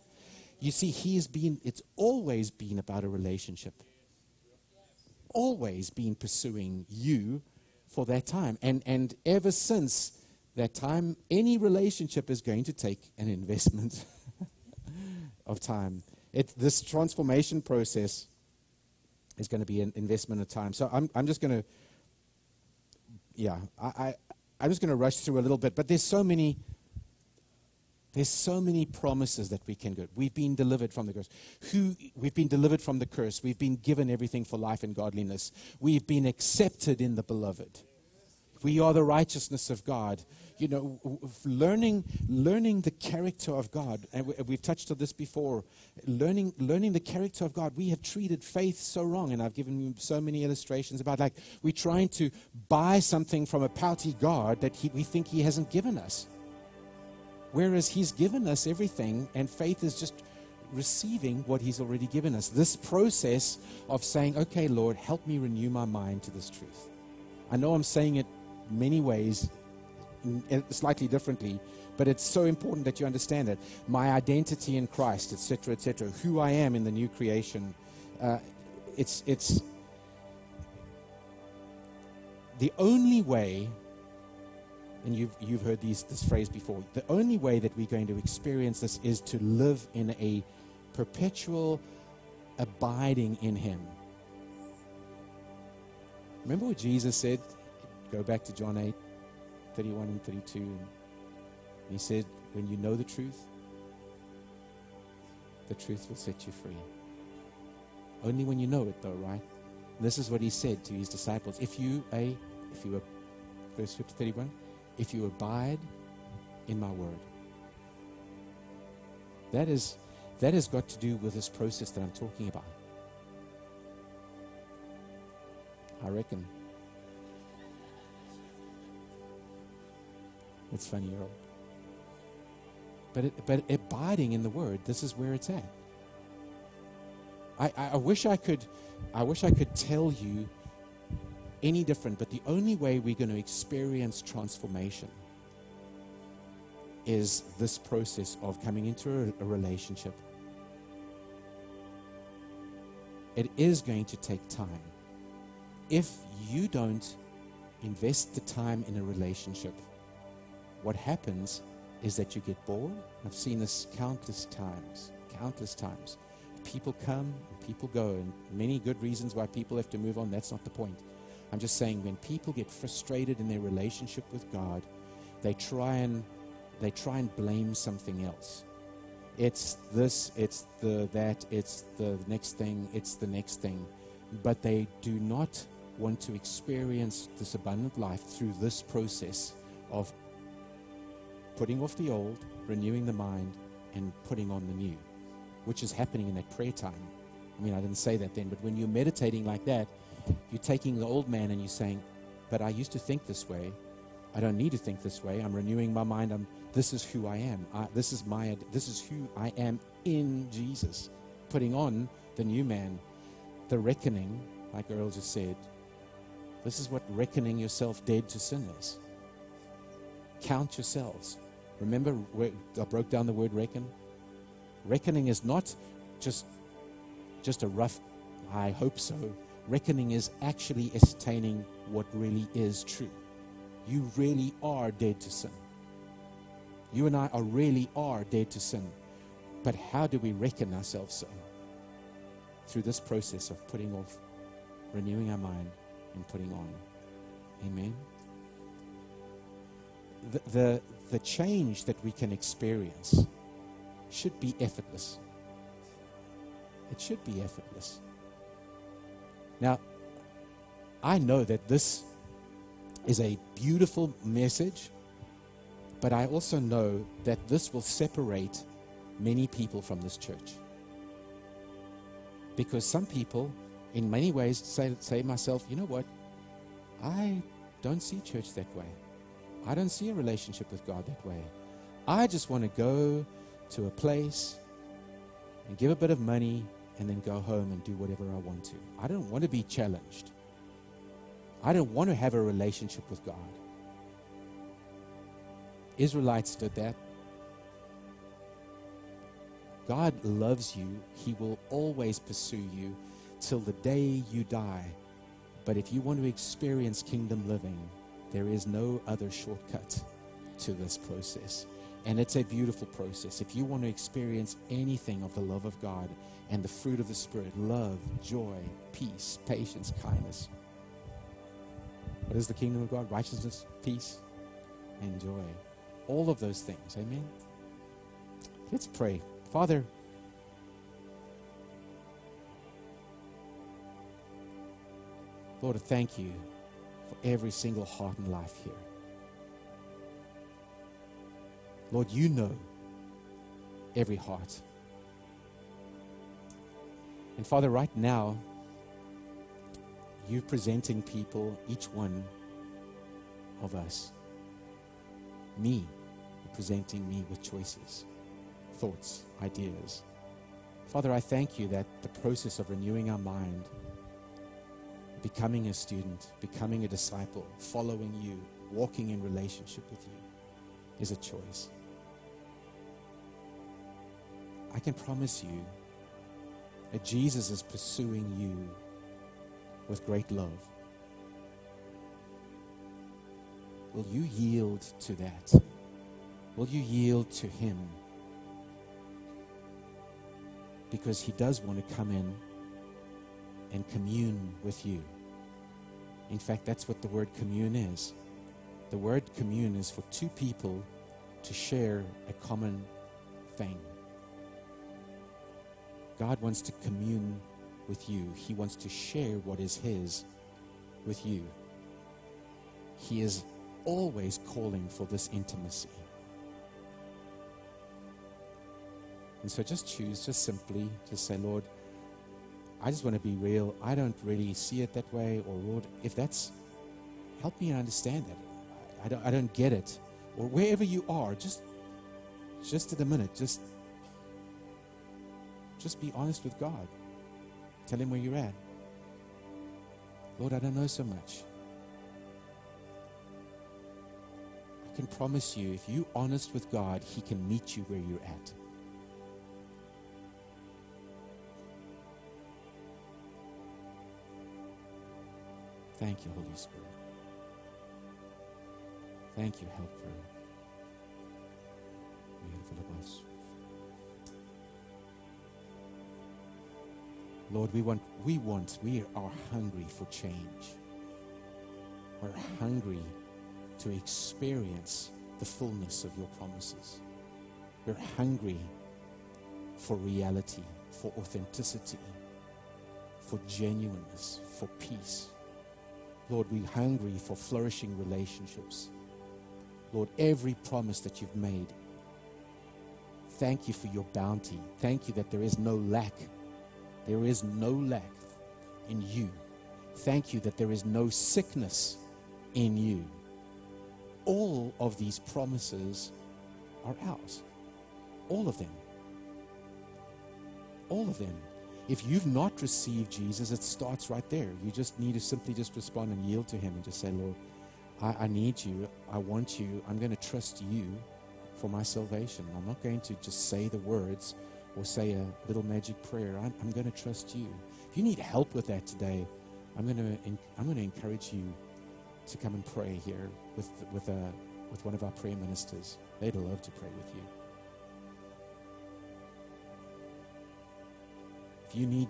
[0.60, 3.74] You see, He has been, it's always been about a relationship.
[5.34, 7.42] Always been pursuing you
[7.88, 8.58] for that time.
[8.62, 10.18] And, and ever since
[10.56, 14.06] that time, any relationship is going to take an investment
[15.48, 16.04] of time.
[16.32, 18.28] It, this transformation process
[19.38, 20.74] is going to be an investment of time.
[20.74, 21.66] So I'm, I'm just going to,
[23.36, 24.16] yeah, I, I,
[24.60, 25.76] I'm just going to rush through a little bit.
[25.76, 26.58] But there's so many,
[28.14, 30.10] there's so many promises that we can get.
[30.16, 31.30] We've been delivered from the curse.
[31.72, 33.44] Who, we've been delivered from the curse.
[33.44, 35.52] We've been given everything for life and godliness.
[35.80, 37.82] We've been accepted in the beloved.
[38.62, 40.24] We are the righteousness of God
[40.58, 45.64] you know, learning, learning the character of God, and we've touched on this before,
[46.06, 47.74] learning, learning the character of God.
[47.76, 51.34] We have treated faith so wrong, and I've given you so many illustrations about like
[51.62, 52.30] we're trying to
[52.70, 56.28] buy something from a pouty God that he, we think He hasn't given us.
[57.54, 60.14] Whereas He's given us everything, and faith is just
[60.74, 62.50] receiving what He's already given us.
[62.50, 66.90] This process of saying, okay, Lord, help me renew my mind to this truth.
[67.52, 68.26] I know I'm saying it
[68.70, 69.50] many ways
[70.70, 71.60] slightly differently,
[71.98, 73.60] but it's so important that you understand it.
[73.88, 77.74] My identity in Christ, etc., etc., who I am in the new creation.
[78.22, 78.40] Uh,
[78.98, 79.62] it's it's
[82.60, 83.70] the only way,
[85.06, 86.84] and you've you've heard these, this phrase before.
[86.94, 90.44] The only way that we're going to experience this is to live in a
[90.94, 91.80] perpetual
[92.58, 93.80] abiding in Him.
[96.44, 97.40] Remember what Jesus said?
[98.12, 98.94] Go back to John 8.
[99.76, 100.60] 31 and 32.
[100.60, 100.80] And
[101.90, 103.40] he said, When you know the truth,
[105.68, 106.78] the truth will set you free.
[108.24, 109.42] Only when you know it, though, right?
[109.98, 111.60] And this is what he said to his disciples.
[111.60, 112.36] If you, a,
[112.72, 113.02] if you, were,
[113.78, 114.50] verse 31,
[114.98, 115.80] if you abide
[116.68, 117.20] in my word,
[119.52, 119.98] that is,
[120.40, 122.66] that has got to do with this process that I'm talking about.
[126.04, 126.46] I reckon
[130.74, 131.30] It's funny, Earl.
[133.14, 135.64] But, it, but abiding in the Word, this is where it's at.
[137.60, 138.66] I, I, I wish I could,
[139.14, 140.50] I wish I could tell you
[141.64, 145.08] any different, but the only way we're going to experience transformation
[147.06, 150.14] is this process of coming into a, a relationship.
[153.36, 154.70] It is going to take time.
[155.90, 156.12] If
[156.48, 157.16] you don't
[157.82, 159.74] invest the time in a relationship,
[160.84, 161.62] what happens
[162.04, 162.92] is that you get bored.
[163.26, 166.18] I've seen this countless times, countless times.
[166.64, 167.34] People come
[167.66, 170.30] people go, and many good reasons why people have to move on.
[170.30, 171.00] That's not the point.
[171.54, 174.82] I'm just saying when people get frustrated in their relationship with God,
[175.44, 176.24] they try and
[176.82, 178.64] they try and blame something else.
[179.38, 183.86] It's this, it's the that, it's the next thing, it's the next thing.
[184.42, 185.64] But they do not
[186.00, 189.54] want to experience this abundant life through this process
[189.92, 190.12] of
[191.56, 193.54] putting off the old, renewing the mind,
[193.94, 194.98] and putting on the new,
[195.66, 197.08] which is happening in that prayer time.
[197.60, 199.88] I mean, I didn't say that then, but when you're meditating like that,
[200.52, 202.02] you're taking the old man and you're saying,
[202.50, 203.72] But I used to think this way.
[204.36, 205.40] I don't need to think this way.
[205.40, 206.32] I'm renewing my mind.
[206.32, 207.66] I'm, this is who I am.
[207.74, 208.58] I, this is my.
[208.72, 211.10] This is who I am in Jesus.
[211.50, 213.00] Putting on the new man,
[213.70, 214.42] the reckoning,
[214.74, 215.56] like Earl just said.
[216.64, 218.98] This is what reckoning yourself dead to sin is.
[220.42, 221.38] Count yourselves.
[221.80, 223.86] Remember, I broke down the word reckon.
[224.86, 225.74] Reckoning is not
[226.20, 226.46] just
[227.42, 228.00] just a rough.
[228.54, 229.16] I hope so.
[229.68, 233.10] Reckoning is actually ascertaining what really is true.
[233.88, 235.52] You really are dead to sin.
[236.92, 238.88] You and I are really are dead to sin.
[239.64, 241.28] But how do we reckon ourselves so?
[242.68, 244.18] Through this process of putting off,
[244.94, 245.72] renewing our mind,
[246.14, 246.70] and putting on
[247.66, 247.96] Amen.
[250.32, 253.26] The, the, the change that we can experience
[254.10, 255.20] should be effortless.
[256.92, 258.00] It should be effortless.
[259.64, 259.80] Now,
[261.02, 262.04] I know that this
[263.08, 264.90] is a beautiful message,
[266.02, 268.62] but I also know that this will separate
[269.20, 270.56] many people from this church.
[272.58, 273.50] Because some people,
[273.94, 276.04] in many ways, say, say myself, you know what?
[277.02, 277.42] I
[277.82, 278.92] don't see church that way.
[279.66, 281.42] I don't see a relationship with God that way.
[282.06, 283.26] I just want to go
[283.70, 284.58] to a place
[285.70, 286.66] and give a bit of money
[287.00, 288.76] and then go home and do whatever I want to.
[289.00, 290.32] I don't want to be challenged.
[291.64, 293.36] I don't want to have a relationship with God.
[295.98, 296.96] Israelites did that.
[299.88, 301.00] God loves you.
[301.16, 302.96] He will always pursue you
[303.40, 304.86] till the day you die.
[305.66, 307.78] But if you want to experience kingdom living,
[308.32, 310.02] there is no other shortcut
[310.60, 311.66] to this process.
[312.06, 313.42] And it's a beautiful process.
[313.42, 316.10] If you want to experience anything of the love of God
[316.50, 318.58] and the fruit of the Spirit love, joy,
[318.92, 320.50] peace, patience, kindness
[322.28, 323.12] what is the kingdom of God?
[323.12, 324.20] Righteousness, peace,
[325.02, 325.44] and joy.
[326.08, 326.98] All of those things.
[326.98, 327.28] Amen.
[328.72, 329.22] Let's pray.
[329.52, 329.84] Father,
[335.62, 336.34] Lord, thank you
[337.08, 338.74] for every single heart and life here.
[341.94, 342.50] Lord, you know
[343.96, 344.60] every heart.
[347.38, 348.36] And Father, right now,
[350.28, 352.24] you're presenting people, each one
[353.62, 354.12] of us,
[355.60, 355.86] me,
[356.56, 358.06] presenting me with choices,
[358.74, 360.02] thoughts, ideas.
[360.88, 363.66] Father, I thank you that the process of renewing our mind,
[365.22, 368.42] becoming a student, becoming a disciple, following you,
[368.72, 370.18] walking in relationship with you,
[371.00, 371.70] is a choice.
[374.74, 375.66] I can promise you
[376.92, 378.70] that Jesus is pursuing you
[379.88, 380.70] with great love.
[383.94, 385.62] Will you yield to that?
[386.56, 387.78] Will you yield to Him?
[390.90, 392.36] Because He does want to come in
[393.72, 395.04] and commune with you.
[396.32, 398.14] In fact, that's what the word commune is.
[398.92, 400.84] The word commune is for two people
[401.44, 402.84] to share a common
[403.58, 403.80] thing.
[406.24, 407.38] God wants to commune
[407.90, 408.32] with you.
[408.34, 410.24] He wants to share what is His
[411.06, 411.44] with you.
[412.98, 413.44] He is
[413.84, 415.90] always calling for this intimacy.
[419.42, 421.66] And so just choose, just simply, just say, Lord,
[422.82, 423.76] I just want to be real.
[423.84, 425.44] I don't really see it that way.
[425.46, 426.54] Or, Lord, if that's,
[427.42, 428.38] help me understand that.
[429.04, 430.00] I don't, I don't get it.
[430.38, 431.64] Or wherever you are, just,
[432.64, 433.60] just at the minute, just,
[435.84, 436.88] just be honest with God.
[437.86, 438.54] Tell him where you're at.
[440.40, 441.44] Lord, I don't know so much.
[444.90, 448.24] I can promise you, if you're honest with God, He can meet you where you're
[448.24, 448.54] at.
[456.00, 456.88] Thank you, Holy Spirit.
[459.36, 460.34] Thank you, Helper.
[467.54, 470.74] Lord, we want, we want, we are hungry for change.
[472.20, 473.04] We're hungry
[473.78, 477.00] to experience the fullness of your promises.
[477.86, 478.58] We're hungry
[479.78, 482.00] for reality, for authenticity,
[483.22, 485.28] for genuineness, for peace.
[486.32, 488.90] Lord, we're hungry for flourishing relationships.
[489.94, 491.68] Lord, every promise that you've made,
[493.32, 494.60] thank you for your bounty.
[494.80, 496.14] Thank you that there is no lack
[497.08, 498.04] there is no lack
[498.90, 499.30] in you.
[499.98, 501.98] Thank you that there is no sickness
[502.56, 503.06] in you.
[504.26, 506.12] All of these promises
[506.86, 507.44] are ours.
[508.30, 508.72] All of them.
[510.90, 511.36] All of them.
[511.90, 514.50] If you've not received Jesus, it starts right there.
[514.64, 517.36] You just need to simply just respond and yield to Him and just say, Lord,
[518.02, 518.88] I, I need you.
[519.12, 519.84] I want you.
[519.90, 520.86] I'm going to trust you
[521.56, 522.46] for my salvation.
[522.56, 524.36] I'm not going to just say the words
[524.76, 526.38] or say a little magic prayer.
[526.38, 527.48] I'm, I'm going to trust you.
[527.92, 529.26] If you need help with that today,
[529.78, 531.54] I'm going to I'm going to encourage you
[532.28, 534.34] to come and pray here with with a
[534.72, 535.98] with one of our prayer ministers.
[536.20, 537.22] They'd love to pray with you.
[541.70, 542.10] If you need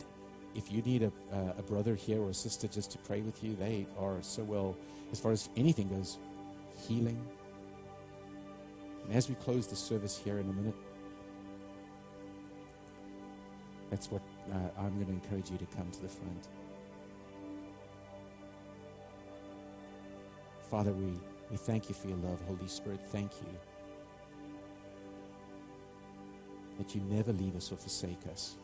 [0.56, 3.44] if you need a, uh, a brother here or a sister just to pray with
[3.44, 4.76] you, they are so well,
[5.12, 6.20] as far as anything goes,
[6.88, 7.20] healing.
[9.06, 10.76] And as we close the service here in a minute,
[13.94, 16.48] that's what uh, I'm going to encourage you to come to the front.
[20.72, 21.14] Father, we,
[21.52, 22.42] we thank you for your love.
[22.48, 23.56] Holy Spirit, thank you
[26.80, 28.56] that you never leave us or forsake us.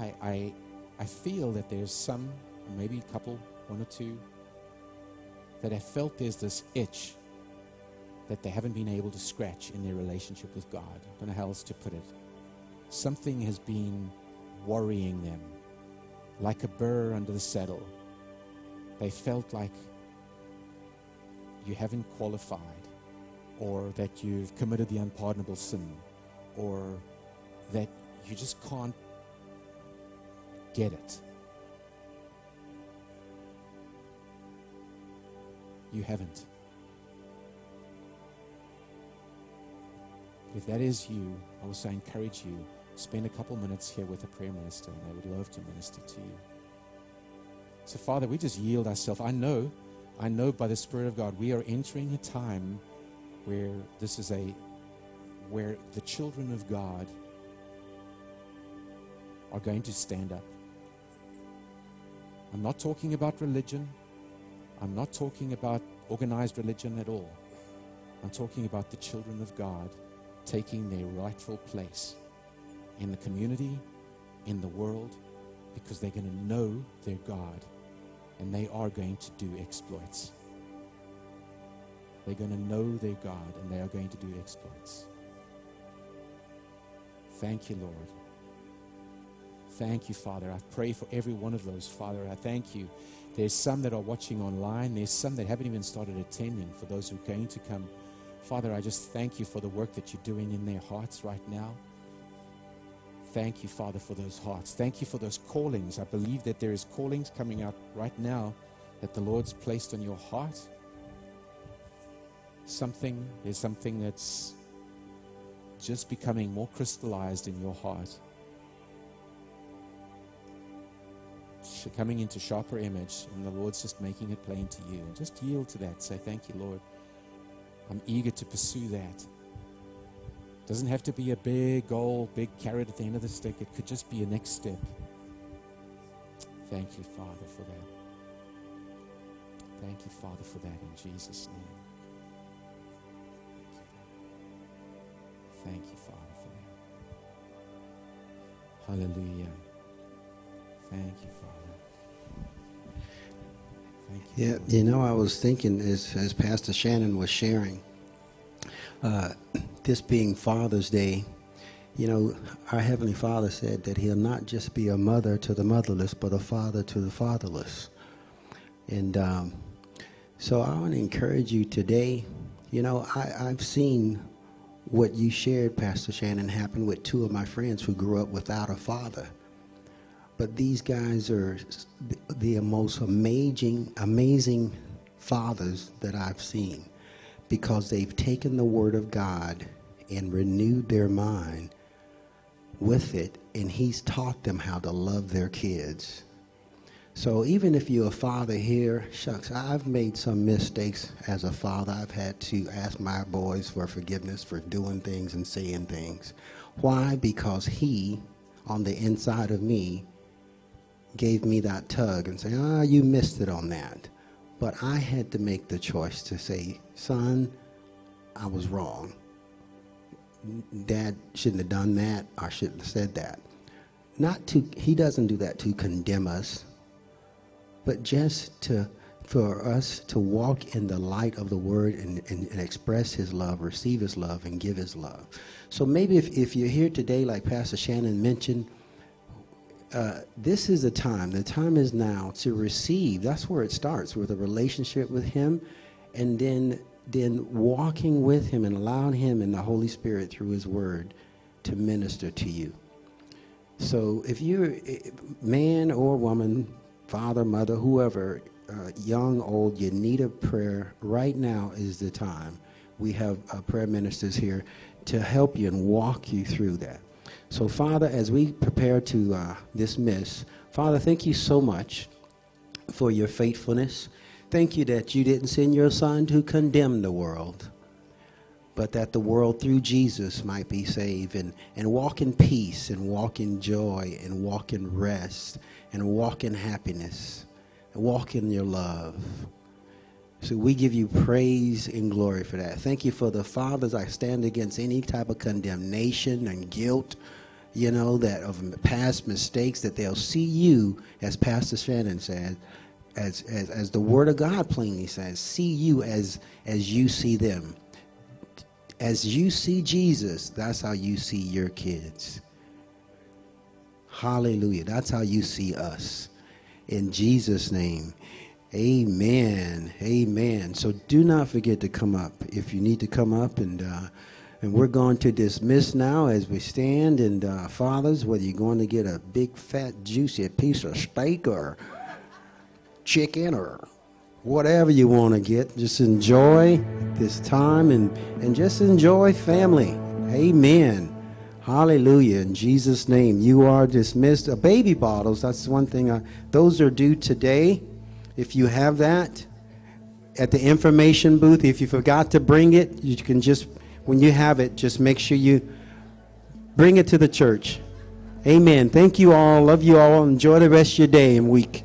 [0.00, 0.52] I, I,
[0.98, 2.28] I feel that there's some,
[2.76, 3.38] maybe a couple,
[3.68, 4.18] one or two,
[5.62, 7.14] that have felt there's this itch
[8.28, 10.82] that they haven't been able to scratch in their relationship with God.
[10.82, 12.04] I don't know how else to put it.
[12.90, 14.10] Something has been
[14.66, 15.40] worrying them,
[16.40, 17.82] like a burr under the saddle.
[19.00, 19.72] They felt like
[21.66, 22.60] you haven't qualified,
[23.60, 25.96] or that you've committed the unpardonable sin,
[26.56, 26.98] or
[27.72, 27.88] that
[28.26, 28.94] you just can't
[30.74, 31.20] get it.
[35.92, 36.46] You haven't.
[40.56, 42.64] If that is you, I will say encourage you.
[42.96, 46.00] Spend a couple minutes here with a prayer minister, and they would love to minister
[46.00, 46.38] to you.
[47.84, 49.20] So, Father, we just yield ourselves.
[49.20, 49.70] I know,
[50.18, 52.80] I know by the Spirit of God, we are entering a time
[53.44, 53.70] where
[54.00, 54.54] this is a
[55.48, 57.06] where the children of God
[59.52, 60.44] are going to stand up.
[62.52, 63.88] I'm not talking about religion.
[64.82, 67.30] I'm not talking about organized religion at all.
[68.22, 69.88] I'm talking about the children of God
[70.48, 72.16] taking their rightful place
[73.00, 73.78] in the community,
[74.46, 75.14] in the world,
[75.74, 77.64] because they're going to know their God
[78.38, 80.32] and they are going to do exploits.
[82.24, 85.06] They're going to know their God and they are going to do exploits.
[87.34, 87.94] Thank you, Lord.
[89.72, 90.50] Thank you, Father.
[90.50, 92.26] I pray for every one of those, Father.
[92.30, 92.88] I thank you.
[93.36, 94.94] There's some that are watching online.
[94.94, 97.88] There's some that haven't even started attending for those who are going to come.
[98.42, 101.46] Father, I just thank you for the work that you're doing in their hearts right
[101.48, 101.74] now.
[103.32, 104.72] Thank you, Father, for those hearts.
[104.72, 105.98] Thank you for those callings.
[105.98, 108.54] I believe that there is callings coming out right now
[109.00, 110.58] that the Lord's placed on your heart.
[112.64, 114.54] Something, there's something that's
[115.80, 118.08] just becoming more crystallized in your heart.
[121.96, 124.98] coming into sharper image, and the Lord's just making it plain to you.
[124.98, 126.02] And just yield to that.
[126.02, 126.80] Say, Thank you, Lord.
[127.90, 129.26] I'm eager to pursue that.
[130.66, 133.54] Doesn't have to be a big goal, big carrot at the end of the stick.
[133.60, 134.78] It could just be a next step.
[136.70, 137.88] Thank you, Father, for that.
[139.80, 141.78] Thank you, Father, for that in Jesus' name.
[145.64, 146.68] Thank you, Father, for that.
[148.86, 149.52] Hallelujah.
[150.90, 151.67] Thank you, Father.
[154.36, 157.80] Yeah, you know, I was thinking as, as Pastor Shannon was sharing,
[159.02, 159.30] uh,
[159.84, 161.24] this being Father's Day,
[161.96, 162.36] you know,
[162.70, 166.32] our Heavenly Father said that He'll not just be a mother to the motherless, but
[166.32, 167.90] a father to the fatherless.
[168.88, 169.54] And um,
[170.38, 172.24] so I want to encourage you today.
[172.70, 174.22] You know, I, I've seen
[174.84, 178.70] what you shared, Pastor Shannon, happen with two of my friends who grew up without
[178.70, 179.28] a father.
[180.38, 181.58] But these guys are
[182.38, 184.72] the- most amazing, amazing
[185.18, 186.84] fathers that I've seen
[187.48, 189.66] because they've taken the Word of God
[190.10, 191.70] and renewed their mind
[192.80, 196.22] with it, and He's taught them how to love their kids.
[197.14, 201.92] So even if you're a father here, shucks, I've made some mistakes as a father.
[201.92, 206.32] I've had to ask my boys for forgiveness for doing things and saying things.
[206.76, 207.16] Why?
[207.16, 208.20] Because he,
[208.68, 210.04] on the inside of me,
[211.16, 214.08] gave me that tug and say, ah, you missed it on that.
[214.58, 217.52] But I had to make the choice to say, son,
[218.36, 219.12] I was wrong.
[220.86, 222.26] Dad shouldn't have done that.
[222.36, 223.40] I shouldn't have said that.
[224.18, 226.64] Not to, he doesn't do that to condemn us,
[227.84, 228.88] but just to,
[229.24, 233.32] for us to walk in the light of the word and, and, and express his
[233.32, 235.26] love, receive his love, and give his love.
[235.70, 238.66] So maybe if, if you're here today, like Pastor Shannon mentioned,
[239.92, 241.30] uh, this is the time.
[241.30, 243.22] The time is now to receive.
[243.22, 245.60] That's where it starts with a relationship with Him,
[246.14, 250.66] and then then walking with Him and allowing Him and the Holy Spirit through His
[250.66, 251.14] Word
[251.62, 252.72] to minister to you.
[253.78, 254.76] So if you're
[255.40, 256.72] man or woman,
[257.06, 260.94] father, mother, whoever, uh, young, old, you need a prayer.
[261.00, 262.58] Right now is the time.
[262.98, 264.64] We have uh, prayer ministers here
[265.06, 267.00] to help you and walk you through that.
[267.50, 272.08] So, Father, as we prepare to uh, dismiss, Father, thank you so much
[272.92, 274.08] for your faithfulness.
[274.50, 277.70] Thank you that you didn't send your Son to condemn the world,
[278.74, 283.08] but that the world through Jesus might be saved and, and walk in peace and
[283.08, 285.58] walk in joy and walk in rest
[285.92, 287.46] and walk in happiness
[287.94, 289.16] and walk in your love.
[290.40, 292.78] So we give you praise and glory for that.
[292.80, 293.94] Thank you for the fathers.
[293.94, 297.16] I stand against any type of condemnation and guilt,
[297.78, 302.56] you know, that of past mistakes, that they'll see you, as Pastor Shannon said,
[303.16, 307.36] as, as, as the Word of God plainly says, see you as, as you see
[307.36, 307.76] them.
[309.00, 312.40] As you see Jesus, that's how you see your kids.
[314.10, 314.82] Hallelujah.
[314.82, 316.30] That's how you see us.
[316.88, 318.12] In Jesus' name.
[318.74, 319.94] Amen.
[320.02, 320.74] Amen.
[320.74, 324.08] So do not forget to come up if you need to come up and uh,
[324.60, 328.78] and we're going to dismiss now as we stand and uh, fathers whether you're going
[328.78, 331.76] to get a big fat juicy piece of steak or
[333.04, 333.86] chicken or
[334.42, 336.76] whatever you want to get just enjoy
[337.14, 339.90] this time and and just enjoy family.
[340.30, 341.14] Amen.
[341.68, 342.40] Hallelujah.
[342.40, 344.48] In Jesus' name, you are dismissed.
[344.48, 346.10] Uh, baby bottles, that's one thing.
[346.10, 347.82] I, those are due today.
[348.38, 349.44] If you have that
[350.38, 353.66] at the information booth, if you forgot to bring it, you can just,
[354.08, 355.60] when you have it, just make sure you
[356.76, 357.78] bring it to the church.
[358.46, 358.88] Amen.
[358.88, 359.62] Thank you all.
[359.62, 360.24] Love you all.
[360.24, 361.84] Enjoy the rest of your day and week.